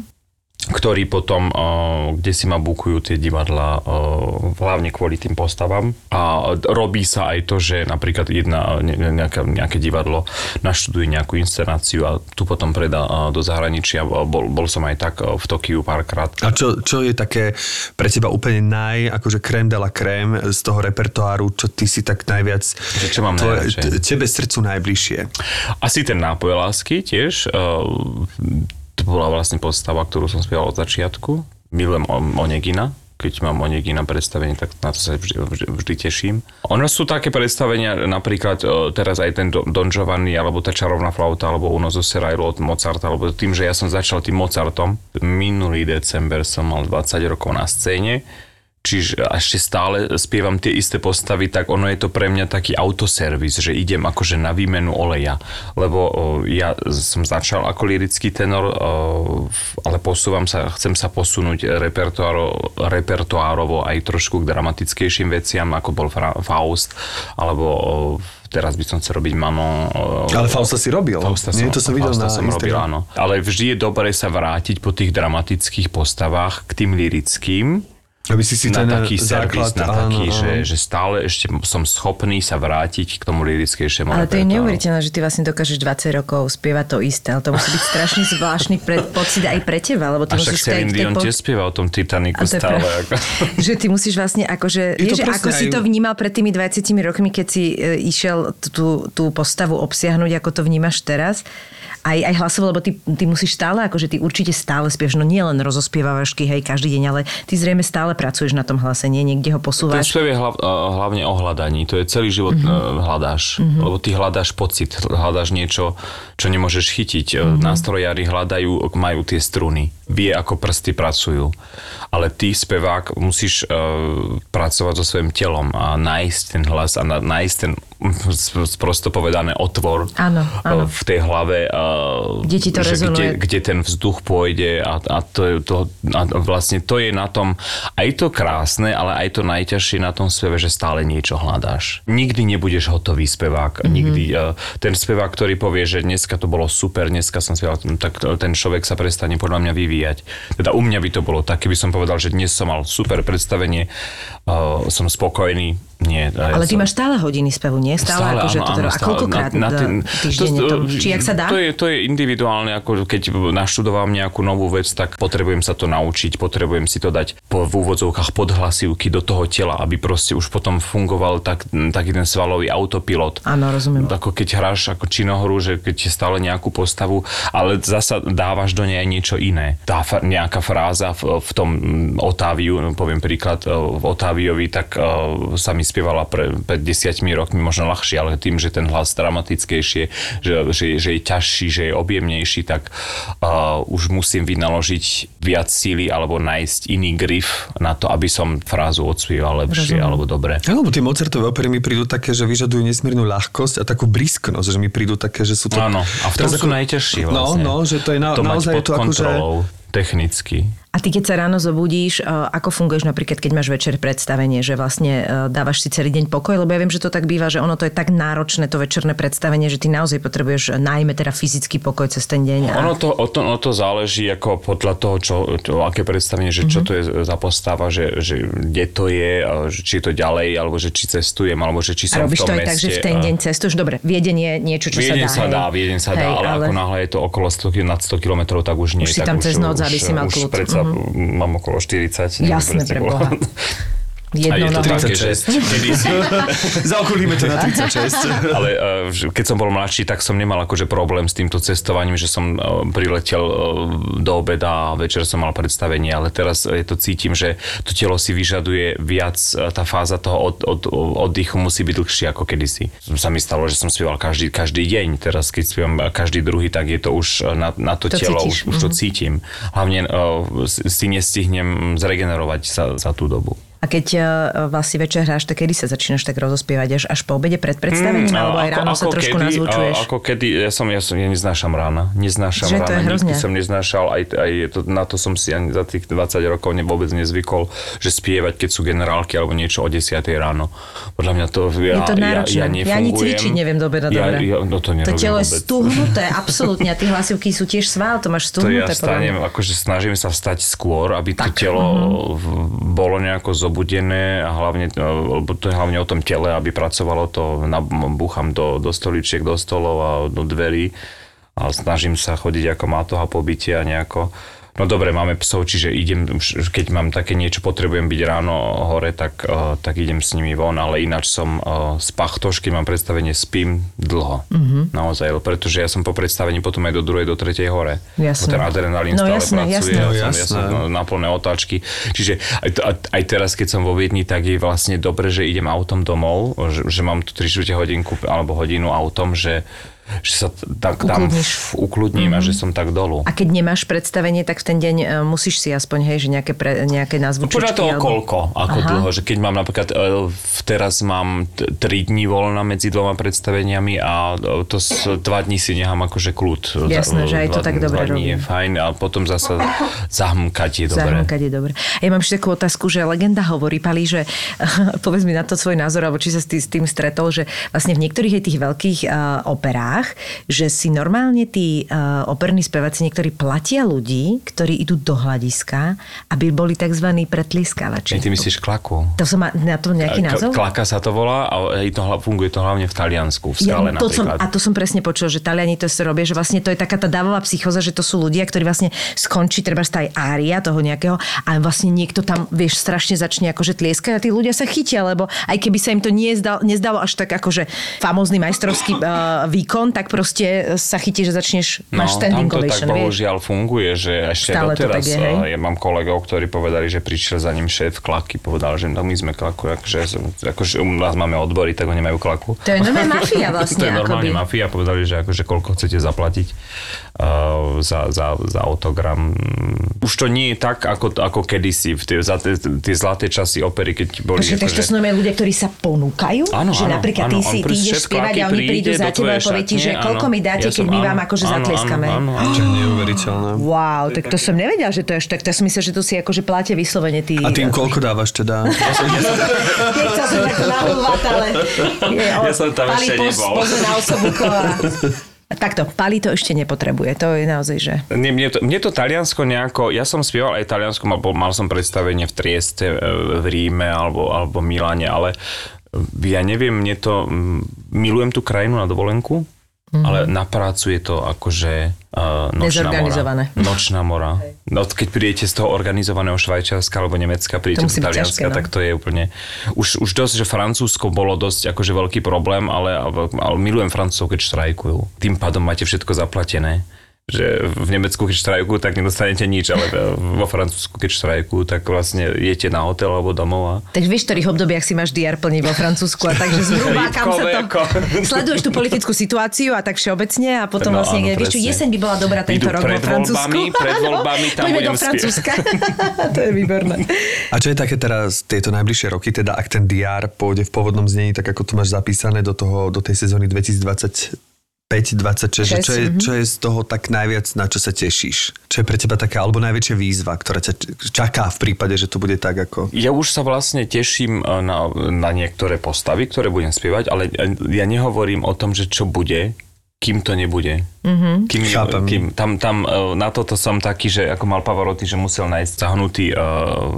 [0.64, 5.92] Ktorí potom, uh, kde si ma bukujú tie divadla, uh, hlavne kvôli tým postavám.
[6.08, 10.24] A robí sa aj to, že napríklad jedna, ne, ne- nejaká, nejaké divadlo
[10.64, 14.04] naštuduje nejakú inscenáciu a tu potom predá uh, do zahraničia.
[14.04, 16.32] Bol, bol som aj tak v Tokiu párkrát.
[16.40, 17.52] A čo, čo je také
[17.98, 22.00] pre teba úplne naj, akože krém de la krém z toho repertoáru, čo ty si
[22.00, 22.64] tak najviac...
[23.04, 23.82] Že čo mám najradšej?
[23.84, 25.18] t- Tebe srdcu najbližšie.
[25.82, 27.50] Asi ten nápoj lásky tiež.
[29.04, 31.44] To bola vlastne postava, ktorú som spieval od začiatku.
[31.76, 32.08] Milujem
[32.40, 32.96] Onegina.
[33.20, 36.34] Keď mám Onegina predstavenie, tak na to sa vždy, vždy, vždy teším.
[36.72, 41.52] Ono sú také predstavenia, napríklad uh, teraz aj ten Don Giovanni, alebo tá čarovná flauta,
[41.52, 44.98] alebo Uno zo Serajlo od Mozarta, alebo tým, že ja som začal tým Mozartom.
[45.20, 48.24] Minulý december som mal 20 rokov na scéne,
[48.84, 53.64] čiže ešte stále spievam tie isté postavy, tak ono je to pre mňa taký autoservis,
[53.64, 55.40] že idem akože na výmenu oleja.
[55.72, 56.12] Lebo o,
[56.44, 58.72] ja som začal ako lirický tenor, o,
[59.88, 66.12] ale posúvam sa, chcem sa posunúť repertoáro, repertoárovo aj trošku k dramatickejším veciam, ako bol
[66.44, 66.92] Faust,
[67.40, 67.92] alebo o,
[68.52, 69.88] teraz by som chcel robiť Mano.
[70.28, 71.24] Ale Fausta si robil.
[71.24, 73.08] Fausta Nie, som, to som videl Fausta na som robil, áno.
[73.16, 77.93] Ale vždy je dobré sa vrátiť po tých dramatických postavách k tým lirickým,
[78.24, 79.72] Aby si si na ten taký servis, základ...
[79.76, 80.64] na taký, áno, že, áno.
[80.64, 85.12] že stále ešte som schopný sa vrátiť k tomu lirickejšiemu Ale to je neuveriteľné, že
[85.12, 89.04] ty vlastne dokážeš 20 rokov spievať to isté, ale to musí byť strašne zvláštny pre,
[89.12, 91.72] pocit aj pre teba, lebo ty A však musíš tej Dion po- tiež spieva o
[91.76, 92.80] tom Titaniku to je stále.
[92.80, 93.14] pre- Ako.
[93.60, 96.48] že ty musíš vlastne akože, Je že presne ako si aj- to vnímal pred tými
[96.48, 101.44] 20 rokmi, keď si e, išiel tú, tú postavu obsiahnuť, ako to vnímaš teraz,
[102.04, 105.40] aj, aj hlasovo, lebo ty, ty musíš stále, akože ty určite stále spievaš, no nie
[105.40, 109.24] len rozospievávaš hej, každý deň, ale ty zrejme stále pracuješ na tom hlase, nie?
[109.24, 110.12] Niekde ho Ten posúvaš.
[110.12, 111.88] spev je hlav, eh, hlavne o hľadaní.
[111.88, 113.00] To je celý život mm-hmm.
[113.00, 113.58] hľadáš.
[113.58, 113.80] Mm-hmm.
[113.80, 115.96] Lebo ty hľadáš pocit, hľadáš niečo,
[116.36, 117.40] čo nemôžeš chytiť.
[117.40, 117.64] Mm-hmm.
[117.64, 119.88] Nástrojári hľadajú, majú tie struny.
[120.04, 121.48] Vie, ako prsty pracujú.
[122.12, 127.56] Ale ty, spevák, musíš uh, pracovať so svojím telom a nájsť ten hlas a nájsť
[127.56, 127.72] ten
[128.82, 130.84] prosto povedané otvor Áno, áno.
[130.84, 133.28] v tej hlave, uh, Kde ti to že kde, rezonuje.
[133.40, 137.56] kde ten vzduch pôjde a, a, to, to, a vlastne to je na tom
[137.96, 142.04] aj to krásne, ale aj to najťažšie na tom speve, že stále niečo hľadáš.
[142.04, 143.80] Nikdy nebudeš hotový spevák.
[143.80, 143.84] Mhm.
[143.84, 143.94] Mm-hmm.
[143.94, 144.24] Nikdy.
[144.32, 148.52] uh, Ten spevák, ktorý povie, že dneska to bolo super, dneska som spieval, tak ten
[148.52, 150.18] človek sa prestane podľa mňa vyvíjať.
[150.54, 153.24] Teda u mňa by to bolo tak, keby som povedal, že dnes som mal super
[153.24, 153.88] predstavenie,
[154.44, 155.80] uh, som spokojný.
[156.04, 156.84] Nie, ja Ale ty som...
[156.84, 157.96] máš stále hodiny spevu, nie?
[157.96, 159.68] Stále, akože to teda, a koľkokrát na,
[160.04, 161.48] týždenne to, či jak sa dá?
[161.48, 165.88] To je, to je individuálne, ako keď naštudoval nejakú novú vec, tak potrebujem sa to
[165.88, 170.52] naučiť, potrebujem si to dať po, v úvodzovkách podhlasivky do toho tela, aby proste už
[170.52, 173.42] potom fungoval tak, taký ten svalový autopilot.
[173.48, 174.06] Áno, rozumiem.
[174.06, 179.02] Ako keď hráš ako činohru, že keď stále nejakú postavu, ale zasa dávaš do nej
[179.06, 179.80] niečo iné.
[179.88, 184.96] Tá nejaká fráza v, v tom mm, Otáviu, no, poviem príklad, e, v Otáviovi, tak
[184.96, 189.14] uh, sa mi spievala pre, pred desiatimi rokmi možno ľahšie, ale tým, že ten hlas
[189.14, 190.02] dramatickejšie,
[190.42, 192.90] že, že, že je ťažší, že je objemnejší, tak
[193.38, 199.06] uh, už musím vynaložiť viac síly alebo nájsť iný grif na to, aby som frázu
[199.06, 200.02] odspieval lepšie Rozumiem.
[200.02, 200.58] alebo dobre.
[200.66, 204.66] Áno, lebo tie Mozartové opery mi prídu také, že vyžadujú nesmiernu ľahkosť a takú brisknosť,
[204.66, 205.78] že mi prídu také, že sú to...
[205.78, 207.62] Áno, a v tom sú ako- najťažšie No, vlastne.
[207.62, 209.04] no, že to je na, to mať naozaj pod je to akože...
[209.06, 209.54] kontrolou,
[209.94, 210.58] technicky.
[210.94, 214.78] A ty keď sa ráno zobudíš, e, ako funguješ napríklad, keď máš večer predstavenie, že
[214.78, 217.58] vlastne e, dávaš si celý deň pokoj, lebo ja viem, že to tak býva, že
[217.58, 221.82] ono to je tak náročné, to večerné predstavenie, že ty naozaj potrebuješ najmä teda fyzický
[221.82, 222.70] pokoj cez ten deň.
[222.70, 222.86] A...
[222.86, 226.70] Ono to, o to, o to záleží ako podľa toho, čo, čo, aké predstavenie, že
[226.70, 230.54] čo to je za postava, že, že kde to je, a či je to ďalej,
[230.54, 232.70] alebo že či cestujem, alebo že či a som v robíš tom to aj meste.
[232.70, 233.74] tak, že v ten a- deň cestuješ.
[233.74, 235.66] Dobre, Viedeň je niečo, čo Viedeň sa dá.
[235.66, 235.98] sa dá, hej.
[235.98, 238.76] Sa dá, Hej, ale, ako náhle je to okolo 100, km, nad 100 km, tak
[238.78, 239.06] už nie.
[239.10, 240.52] Už si tam cez noc, aby si mal kľud.
[240.52, 241.36] predsa Mhm.
[241.38, 242.40] mám okolo 40.
[242.40, 243.00] neviem Jasné, pre.
[243.00, 243.30] Boha.
[244.34, 244.98] Jednou je to nohou.
[244.98, 245.70] také, že 36.
[245.70, 246.10] kedysi,
[246.92, 248.18] Zaokulíme to na 36.
[248.58, 248.70] Ale
[249.14, 252.58] že keď som bol mladší, tak som nemal akože problém s týmto cestovaním, že som
[252.58, 253.54] uh, priletel uh,
[254.18, 257.56] do obeda a večer som mal predstavenie, ale teraz je to cítim, že
[257.86, 260.80] to telo si vyžaduje viac, tá fáza toho od, od,
[261.30, 262.90] oddychu musí byť dlhšia ako kedysi.
[263.14, 266.90] Sa mi stalo, že som spieval každý, každý deň, teraz keď spievam každý druhý, tak
[266.90, 269.32] je to už na, na to, To telo, cítiš, už, už to cítim.
[269.72, 273.54] Hlavne uh, si nestihnem zregenerovať za, za tú dobu.
[273.84, 274.24] A keď uh,
[274.72, 276.88] vlastne večer hráš, tak kedy sa začínaš tak rozospievať?
[276.96, 278.32] Až, až po obede pred predstavením?
[278.32, 279.96] Mm, alebo aj ako- ráno sa ako trošku kedy, nazvučuješ?
[280.08, 282.08] Ako kedy, ja som, ja som, ja neznášam rána.
[282.16, 283.28] Neznášam Že to je rána, hrozne.
[283.28, 286.72] nikdy som neznášal, aj, aj to, na to som si ani za tých 20 rokov
[286.72, 287.68] ne, vôbec nezvykol,
[288.00, 290.00] že spievať, keď sú generálky alebo niečo o 10
[290.40, 290.72] ráno.
[291.20, 292.56] Podľa mňa to, ja, je to náročné.
[292.56, 294.48] ja, ja, ja ani cvičiť neviem dobre na ja, dobre.
[294.48, 295.60] ja, no to, to telo je vôbec.
[295.60, 296.88] stuhnuté, absolútne.
[296.88, 298.96] A tie hlasivky sú tiež sval, to máš To ja stuhnuté.
[298.96, 299.28] podľa mňa.
[299.28, 302.40] stanem, akože snažím sa vstať skôr, aby to Tak, telo mhm.
[302.40, 302.52] v-
[302.96, 307.26] bolo nejako zobudené a hlavne, e, lebo to je hlavne o tom tele, aby pracovalo
[307.26, 307.66] to,
[308.14, 310.94] búcham do, do stoličiek, do stolov a do dverí
[311.58, 314.30] a snažím sa chodiť ako mátoha po byte a nejako
[314.74, 318.54] No dobre, máme psov, čiže idem, už keď mám také niečo, potrebujem byť ráno
[318.90, 322.82] hore, tak, uh, tak idem s nimi von, ale ináč som uh, z pachtoš, keď
[322.82, 324.42] mám predstavenie, spím dlho.
[324.50, 324.58] Mhm.
[324.58, 324.84] Mm-hmm.
[324.90, 328.02] Naozaj, pretože ja som po predstavení potom aj do druhej, do tretej hore.
[328.18, 328.58] Jasné.
[328.58, 329.94] Ten adrenalín No stále jasné, pracuje, jasné.
[329.94, 331.76] ja, No som, ja som na- plné otáčky.
[332.16, 332.70] Čiže aj,
[333.12, 336.88] aj, teraz, keď som vo Viedni, tak je vlastne dobre, že idem autom domov, že,
[336.88, 339.62] že mám tu 3 čtvrte hodinku alebo hodinu autom, že
[340.20, 340.48] že sa
[340.78, 341.74] tak tam Ukludníš.
[341.74, 342.44] ukludním mm-hmm.
[342.44, 343.24] a že som tak dolu.
[343.24, 346.52] A keď nemáš predstavenie, tak v ten deň e, musíš si aspoň, hej, že nejaké,
[346.54, 347.58] pre, nejaké názvučičky.
[347.58, 348.88] Podľa toho alebo- koľko, ako Aha.
[348.94, 350.30] dlho, že keď mám napríklad, e,
[350.62, 355.74] teraz mám 3 dní voľna medzi dvoma predstaveniami a e, to s, dva dní si
[355.74, 356.92] nechám akože kľud.
[356.92, 359.58] Jasné, že aj to tak dobre dní je fajn a potom zasa
[360.12, 361.02] zahmkať je dobre.
[361.02, 361.72] Zahrnkať je dobre.
[362.04, 364.28] Ja mám ešte takú otázku, že legenda hovorí, Pali, že
[365.04, 368.08] povedz mi na to svoj názor, alebo či sa s tým stretol, že vlastne v
[368.08, 370.03] niektorých aj tých veľkých uh, operách,
[370.46, 375.98] že si normálne tí uh, operní speváci niektorí platia ľudí, ktorí idú do hľadiska,
[376.30, 377.10] aby boli tzv.
[377.26, 378.20] pretliskávači.
[378.20, 379.08] Ty myslíš klaku?
[379.18, 380.50] To som má na to nejaký K- názov?
[380.54, 381.56] Klaka sa to volá a
[381.90, 385.28] to, funguje to hlavne v Taliansku, v skale to som, a to som presne počul,
[385.28, 388.00] že Taliani to sa robia, že vlastne to je taká tá dávová psychoza, že to
[388.00, 392.80] sú ľudia, ktorí vlastne skončí treba aj ária toho nejakého a vlastne niekto tam, vieš,
[392.80, 396.10] strašne začne akože tlieskať a tí ľudia sa chytia, lebo aj keby sa im to
[396.10, 397.68] nezdal, nezdalo až tak akože
[398.00, 402.62] famózny majstrovský uh, výkon, tak proste sa chytí, že začneš, No, máš standing tam to
[402.62, 402.96] tak ovation, vieš.
[402.96, 405.34] bohužiaľ funguje, že ešte Stále to doteraz tak je, hej?
[405.34, 409.00] eh, ja mám kolegov, ktorí povedali, že prišiel za ním šéf klaky, povedal, že no
[409.00, 410.00] my sme klaku, akože,
[410.46, 412.54] akože u nás máme odbory, tak oni majú klaku.
[412.56, 413.76] To je normálne mafia vlastne.
[413.76, 414.38] to je normálne akoby.
[414.38, 416.46] mafia, povedali, že akože koľko chcete zaplatiť
[417.78, 419.38] za, za, za autogram.
[420.02, 423.62] Už to nie je tak, ako, ako kedysi, v tie, za tie, tie zlaté časy
[423.62, 424.42] opery, keď boli...
[424.42, 426.50] Takže to sú normálne ľudia, ktorí sa ponúkajú?
[426.50, 429.14] Áno, že áno, napríklad ty, áno, si, on ty ideš spievať a oni prídu za
[429.14, 430.34] teba a povie ti, že koľko áno.
[430.34, 432.06] mi dáte, Ja keď my áno, vám akože áno, zatleskáme.
[432.10, 433.50] Áno, áno, je neuveriteľné.
[433.62, 435.40] Wow, tak to som nevedel, že to je až tak.
[435.46, 437.38] To som myslel, že to si akože platia vyslovene tí...
[437.38, 438.66] A tým koľko dávaš teda?
[438.66, 438.90] Nechcel
[440.26, 440.42] som
[441.30, 441.48] ale...
[442.10, 443.62] Ja som tam ešte nebol.
[443.62, 444.50] Pozor na osobu a...
[445.54, 447.10] Takto, Pali to ešte nepotrebuje.
[447.22, 447.94] To je naozaj, že...
[448.12, 451.70] Nie, mne, to, mne to Taliansko nejako, ja som spieval aj Taliansko, mal, mal som
[451.70, 455.32] predstavenie v Trieste, e, v Ríme alebo, alebo Miláne, ale
[456.26, 457.30] ja neviem, mne to,
[457.94, 459.46] milujem tú krajinu na dovolenku,
[459.94, 460.02] Mhm.
[460.02, 463.46] ale na prácu je to akože uh, nočná mora.
[463.54, 464.42] Nočná mora.
[464.66, 468.56] No, keď prídete z toho organizovaného Švajčiarska alebo Nemecka, prídete do Talianska, ťažké, no.
[468.58, 469.30] tak to je úplne...
[469.78, 472.98] Už, už dosť, že Francúzsko bolo dosť akože veľký problém, ale,
[473.38, 475.22] ale milujem Francúzov, keď štrajkujú.
[475.22, 476.82] Tým pádom máte všetko zaplatené
[477.24, 482.28] že v Nemecku, keď štrajkujú, tak nedostanete nič, ale vo Francúzsku, keď štrajkujú, tak vlastne
[482.36, 485.62] jete na hotel alebo domov a Takže vieš, v ktorých obdobiach si máš DR plniť
[485.64, 487.80] vo Francúzsku a takže zhruba kam sa to...
[488.28, 491.88] Sleduješ tú politickú situáciu a tak všeobecne a potom No, vlastne, áno, vieš čo, jeseň
[491.96, 493.56] by bola dobrá tento Idú rok vo Francúzsku.
[493.56, 494.92] voľbami, pred voľbami, tam Poďme do.
[495.00, 495.52] Francúzska.
[496.28, 496.96] to je výborné.
[497.50, 501.08] A čo je také teraz tieto najbližšie roky, teda ak ten DR pôjde v pôvodnom
[501.08, 504.53] znení, tak ako to máš zapísané do, toho, do tej sezóny 2025
[504.92, 506.20] 26, že čo, je, mhm.
[506.20, 508.68] čo je z toho tak najviac, na čo sa tešíš?
[508.68, 510.74] Čo je pre teba taká, alebo najväčšia výzva, ktorá ťa
[511.10, 512.92] čaká v prípade, že to bude tak ako...
[512.94, 517.58] Ja už sa vlastne teším e, na, na niektoré postavy, ktoré budem spievať, ale e,
[517.74, 519.56] ja nehovorím o tom, že čo bude,
[520.04, 520.84] kým to nebude.
[521.04, 521.36] Mm-hmm.
[521.48, 522.04] Kým, Chápem.
[522.04, 525.72] kým, tam, tam e, na toto som taký, že ako mal Pavarotti, že musel nájsť
[525.76, 526.96] zahnutý uh,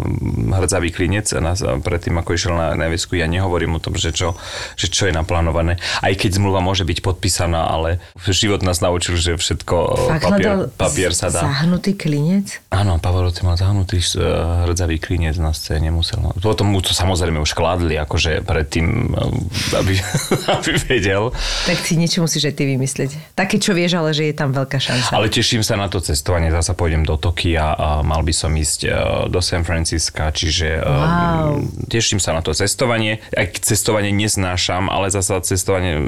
[0.55, 3.19] hrdzavý klinec na, predtým, ako išiel na nevisku.
[3.19, 4.39] Ja nehovorím o tom, že čo,
[4.79, 5.83] že čo je naplánované.
[6.07, 7.99] Aj keď zmluva môže byť podpísaná, ale
[8.31, 11.43] život nás naučil, že všetko, e, Fakt papier, papier sa dá.
[11.43, 12.63] Zahnutý klinec?
[12.71, 16.23] Áno, Pavarotti mal zahnutý uh, hrdzavý klinec na scéne, musel.
[16.39, 19.99] Potom mu to samozrejme už kladli, akože predtým, uh, aby,
[20.63, 21.35] aby vedel.
[21.67, 22.96] Tak si niečo musíš aj ty vymyslieť.
[23.33, 25.13] Také, čo vieš, ale že je tam veľká šanca.
[25.13, 28.81] Ale teším sa na to cestovanie, zasa pôjdem do Tokia a mal by som ísť
[28.83, 28.91] uh,
[29.27, 31.61] do San Francisca, čiže Wow.
[31.61, 33.19] um, teším sa na to cestovanie.
[33.33, 35.99] Aj cestovanie neznášam, ale zasa cestovanie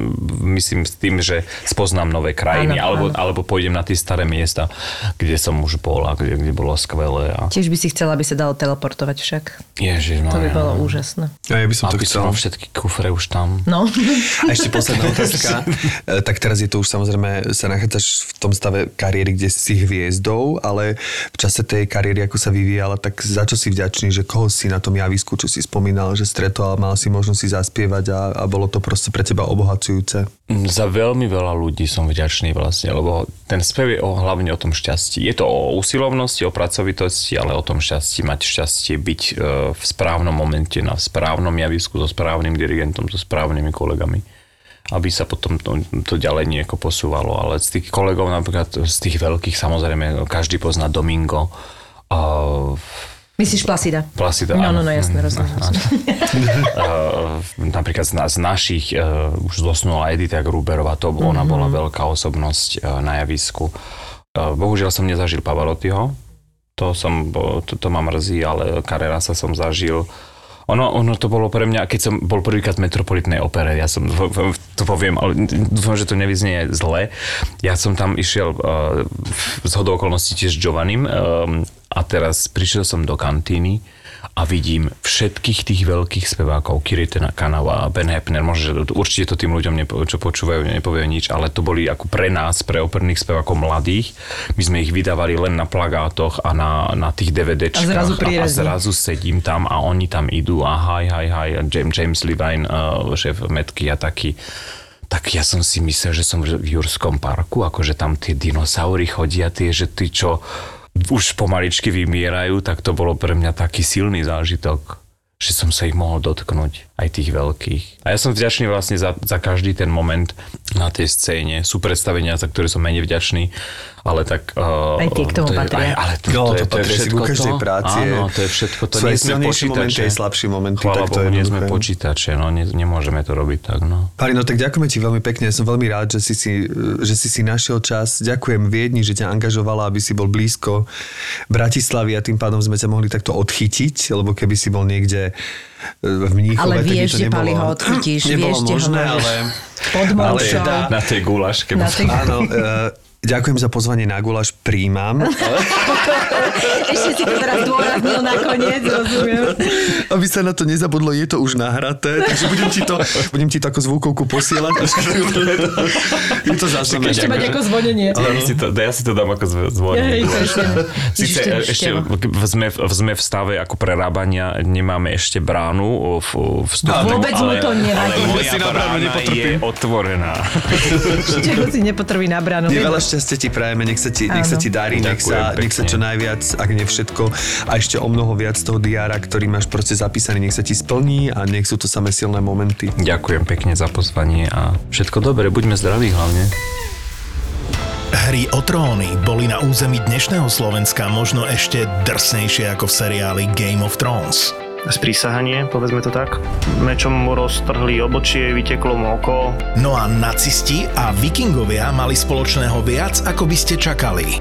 [0.57, 3.17] myslím s tým, že spoznám nové krajiny, Áno, alebo, áno.
[3.17, 4.71] alebo pôjdem na tie staré miesta,
[5.17, 7.35] kde som už bol a kde, kde bolo skvelé.
[7.35, 7.51] A...
[7.51, 9.45] Tiež by si chcela, aby sa dalo teleportovať však.
[9.79, 11.27] Ježiš, To by bolo úžasné.
[11.51, 12.23] A ja by som to Aby chcel.
[12.23, 13.61] som všetky kufre už tam.
[13.65, 13.89] No.
[14.45, 15.65] A ešte posledná otázka.
[16.07, 19.75] E, tak teraz je to už samozrejme, sa nachádzaš v tom stave kariéry, kde si
[19.75, 21.01] hviezdou, ale
[21.33, 24.69] v čase tej kariéry, ako sa vyvíjala, tak za čo si vďačný, že koho si
[24.69, 28.21] na tom javisku, čo si spomínal, že stretol a mal si možnosť si zaspievať a,
[28.37, 30.29] a bolo to proste pre teba obohacujúce.
[30.49, 34.61] Mm, Za veľmi veľa ľudí som vďačný vlastne, lebo ten spev je o, hlavne o
[34.61, 35.25] tom šťastí.
[35.25, 39.33] Je to o usilovnosti, o pracovitosti, ale o tom šťastí, mať šťastie, byť e,
[39.73, 44.21] v správnom momente, na správnom javisku, so správnym dirigentom, so správnymi kolegami
[44.89, 47.37] aby sa potom to, to ďalej nejako posúvalo.
[47.37, 51.53] Ale z tých kolegov, napríklad z tých veľkých, samozrejme, každý pozná Domingo,
[52.09, 52.73] uh,
[53.39, 54.03] Myslíš Placida?
[54.19, 54.83] Placida, No, áno.
[54.83, 55.55] no, no, jasné, rozumiem.
[56.79, 61.49] Uh, napríklad z, z našich uh, už zosnula Edita Gruberová, to ona Mhm.
[61.49, 63.71] bola veľká osobnosť uh, na javisku.
[63.71, 66.13] Uh, bohužiaľ som nezažil Pavarottiho,
[66.75, 67.31] to, som,
[67.67, 70.07] to, to ma mrzí, ale Carrerasa som zažil
[70.69, 74.05] Ono, ono to bolo pre mňa, keď som bol prvýkrát v Metropolitnej opere, ja som,
[74.77, 77.09] to poviem, ale dúfam, že to nevyznie zle.
[77.65, 79.09] Ja som tam išiel uh,
[79.65, 83.81] z hodou okolností tiež s Giovannim um, a teraz prišiel som do kantíny
[84.39, 89.75] a vidím všetkých tých veľkých spevákov, Kiritena Kanava, Ben Hepner, možno, určite to tým ľuďom,
[89.75, 94.15] nepo, čo počúvajú, nepovie nič, ale to boli ako pre nás, pre operných spevákov mladých.
[94.55, 97.83] My sme ich vydávali len na plagátoch a na, na tých DVDčkách.
[97.83, 101.49] A zrazu, a, a zrazu sedím tam a oni tam idú a hi, hi, hi,
[101.59, 104.39] a James, James Levine, uh, šéf Metky a taký
[105.09, 109.49] tak ja som si myslel, že som v Jurskom parku, akože tam tie dinosaury chodia,
[109.49, 110.45] tie, že tí, čo
[111.07, 114.99] už pomaličky vymierajú, tak to bolo pre mňa taký silný zážitok,
[115.39, 118.03] že som sa ich mohol dotknúť, aj tých veľkých.
[118.03, 120.35] A ja som vďačný vlastne za, za každý ten moment
[120.75, 121.63] na tej scéne.
[121.63, 123.55] Sú predstavenia, za ktoré som menej vďačný,
[124.03, 124.51] ale tak...
[124.59, 125.79] Uh, aj tie k tomu to patria.
[125.79, 127.63] Aj, ale to, no, to, je, to, to je všetko každej to.
[127.63, 128.01] práci.
[128.03, 128.95] Áno, to je všetko to.
[128.99, 129.71] Sú nie aj sme počítače.
[129.71, 130.83] momenty, aj slabšie momenty.
[130.83, 134.11] Chvala tak to Bohu, nie sme počítače, no ne, nemôžeme to robiť tak, no.
[134.19, 135.45] Parino, tak ďakujeme ti veľmi pekne.
[135.47, 136.53] Ja som veľmi rád, že si si,
[136.99, 138.19] že si, si našiel čas.
[138.27, 140.91] Ďakujem Viedni, že ťa angažovala, aby si bol blízko
[141.47, 145.31] Bratislavy a tým pádom sme ťa mohli takto odchytiť, lebo keby si bol niekde
[146.03, 149.13] v Mníchove, Ale vieš, nebolo, Pali ho odchytíš, nebolo vieš, kde ho možné, máš.
[149.15, 149.33] ale...
[149.79, 151.73] Pod ale teda, Na tej gulaške.
[151.79, 155.27] Na tej- áno, e, Ďakujem za pozvanie na guláš, príjmam.
[156.89, 159.43] Ešte si to teraz dôraznil nakoniec, rozumiem.
[160.09, 162.95] Aby sa na to nezabudlo, je to už nahraté, takže budem ti to,
[163.31, 164.73] budem ti to ako zvukovku posielať.
[166.45, 167.13] je to zásadné.
[167.13, 168.09] Ešte mať ako zvonenie.
[168.13, 170.25] Ja si, to, ja si to dám ako zv- zvonenie.
[170.25, 170.33] Hej.
[171.13, 171.89] Sice ešte
[172.47, 176.31] sme, v- sme v stave ako prerábania, nemáme ešte bránu v,
[176.67, 177.99] vstupnú, Vôbec mu to ale, nevadí.
[177.99, 180.33] ale Ja moja si na bránu brána je otvorená.
[181.43, 182.69] Čego si nepotrví na bránu.
[182.71, 185.83] Veľa šťastia ti prajeme, nech sa ti, nech sa ti darí, nech sa, nech sa
[185.85, 187.35] čo najviac, ak nie všetko,
[187.67, 191.35] a ešte o mnoho viac toho diára, ktorý máš proste zapísaný, nech sa ti splní
[191.35, 192.95] a nech sú to samé silné momenty.
[192.95, 196.47] Ďakujem pekne za pozvanie a všetko dobré, buďme zdraví hlavne.
[198.09, 203.85] Hry o tróny boli na území dnešného Slovenska možno ešte drsnejšie ako v seriáli Game
[203.85, 204.57] of Thrones.
[204.89, 206.41] sprísahanie, povedzme to tak.
[206.81, 209.53] Mečom mu roztrhli obočie, vyteklo mu oko.
[209.77, 214.41] No a nacisti a vikingovia mali spoločného viac, ako by ste čakali.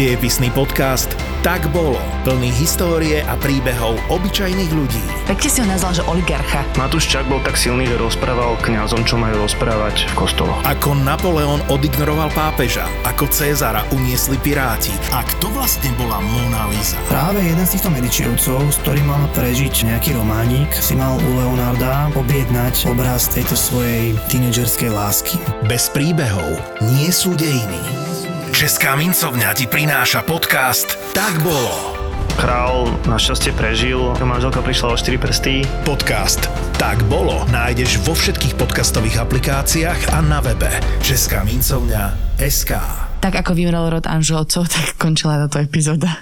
[0.01, 1.13] Dejepisný podcast
[1.45, 2.01] Tak bolo.
[2.25, 4.97] Plný histórie a príbehov obyčajných ľudí.
[5.29, 6.65] Pekne si ho nazval, že oligarcha.
[6.73, 10.57] Matúš Čak bol tak silný, že rozprával kňazom, čo majú rozprávať v kostoloch.
[10.65, 16.97] Ako Napoleon odignoroval pápeža, ako Cezara uniesli piráti a kto vlastne bola Mona Lisa.
[17.05, 22.09] Práve jeden z týchto medičievcov, s ktorým mal prežiť nejaký románik, si mal u Leonarda
[22.17, 25.37] objednať obraz tejto svojej tínedžerskej lásky.
[25.69, 26.57] Bez príbehov
[26.89, 28.01] nie sú dejiny.
[28.61, 31.97] Česká mincovňa ti prináša podcast Tak bolo.
[32.37, 35.65] Král našťastie prežil, manželka prišla o 4 prsty.
[35.81, 36.45] Podcast
[36.77, 40.69] Tak bolo nájdeš vo všetkých podcastových aplikáciách a na webe
[41.01, 42.77] Česká mincovňa SK.
[43.17, 46.21] Tak ako vymrel rod Anželcov, tak končila táto epizóda.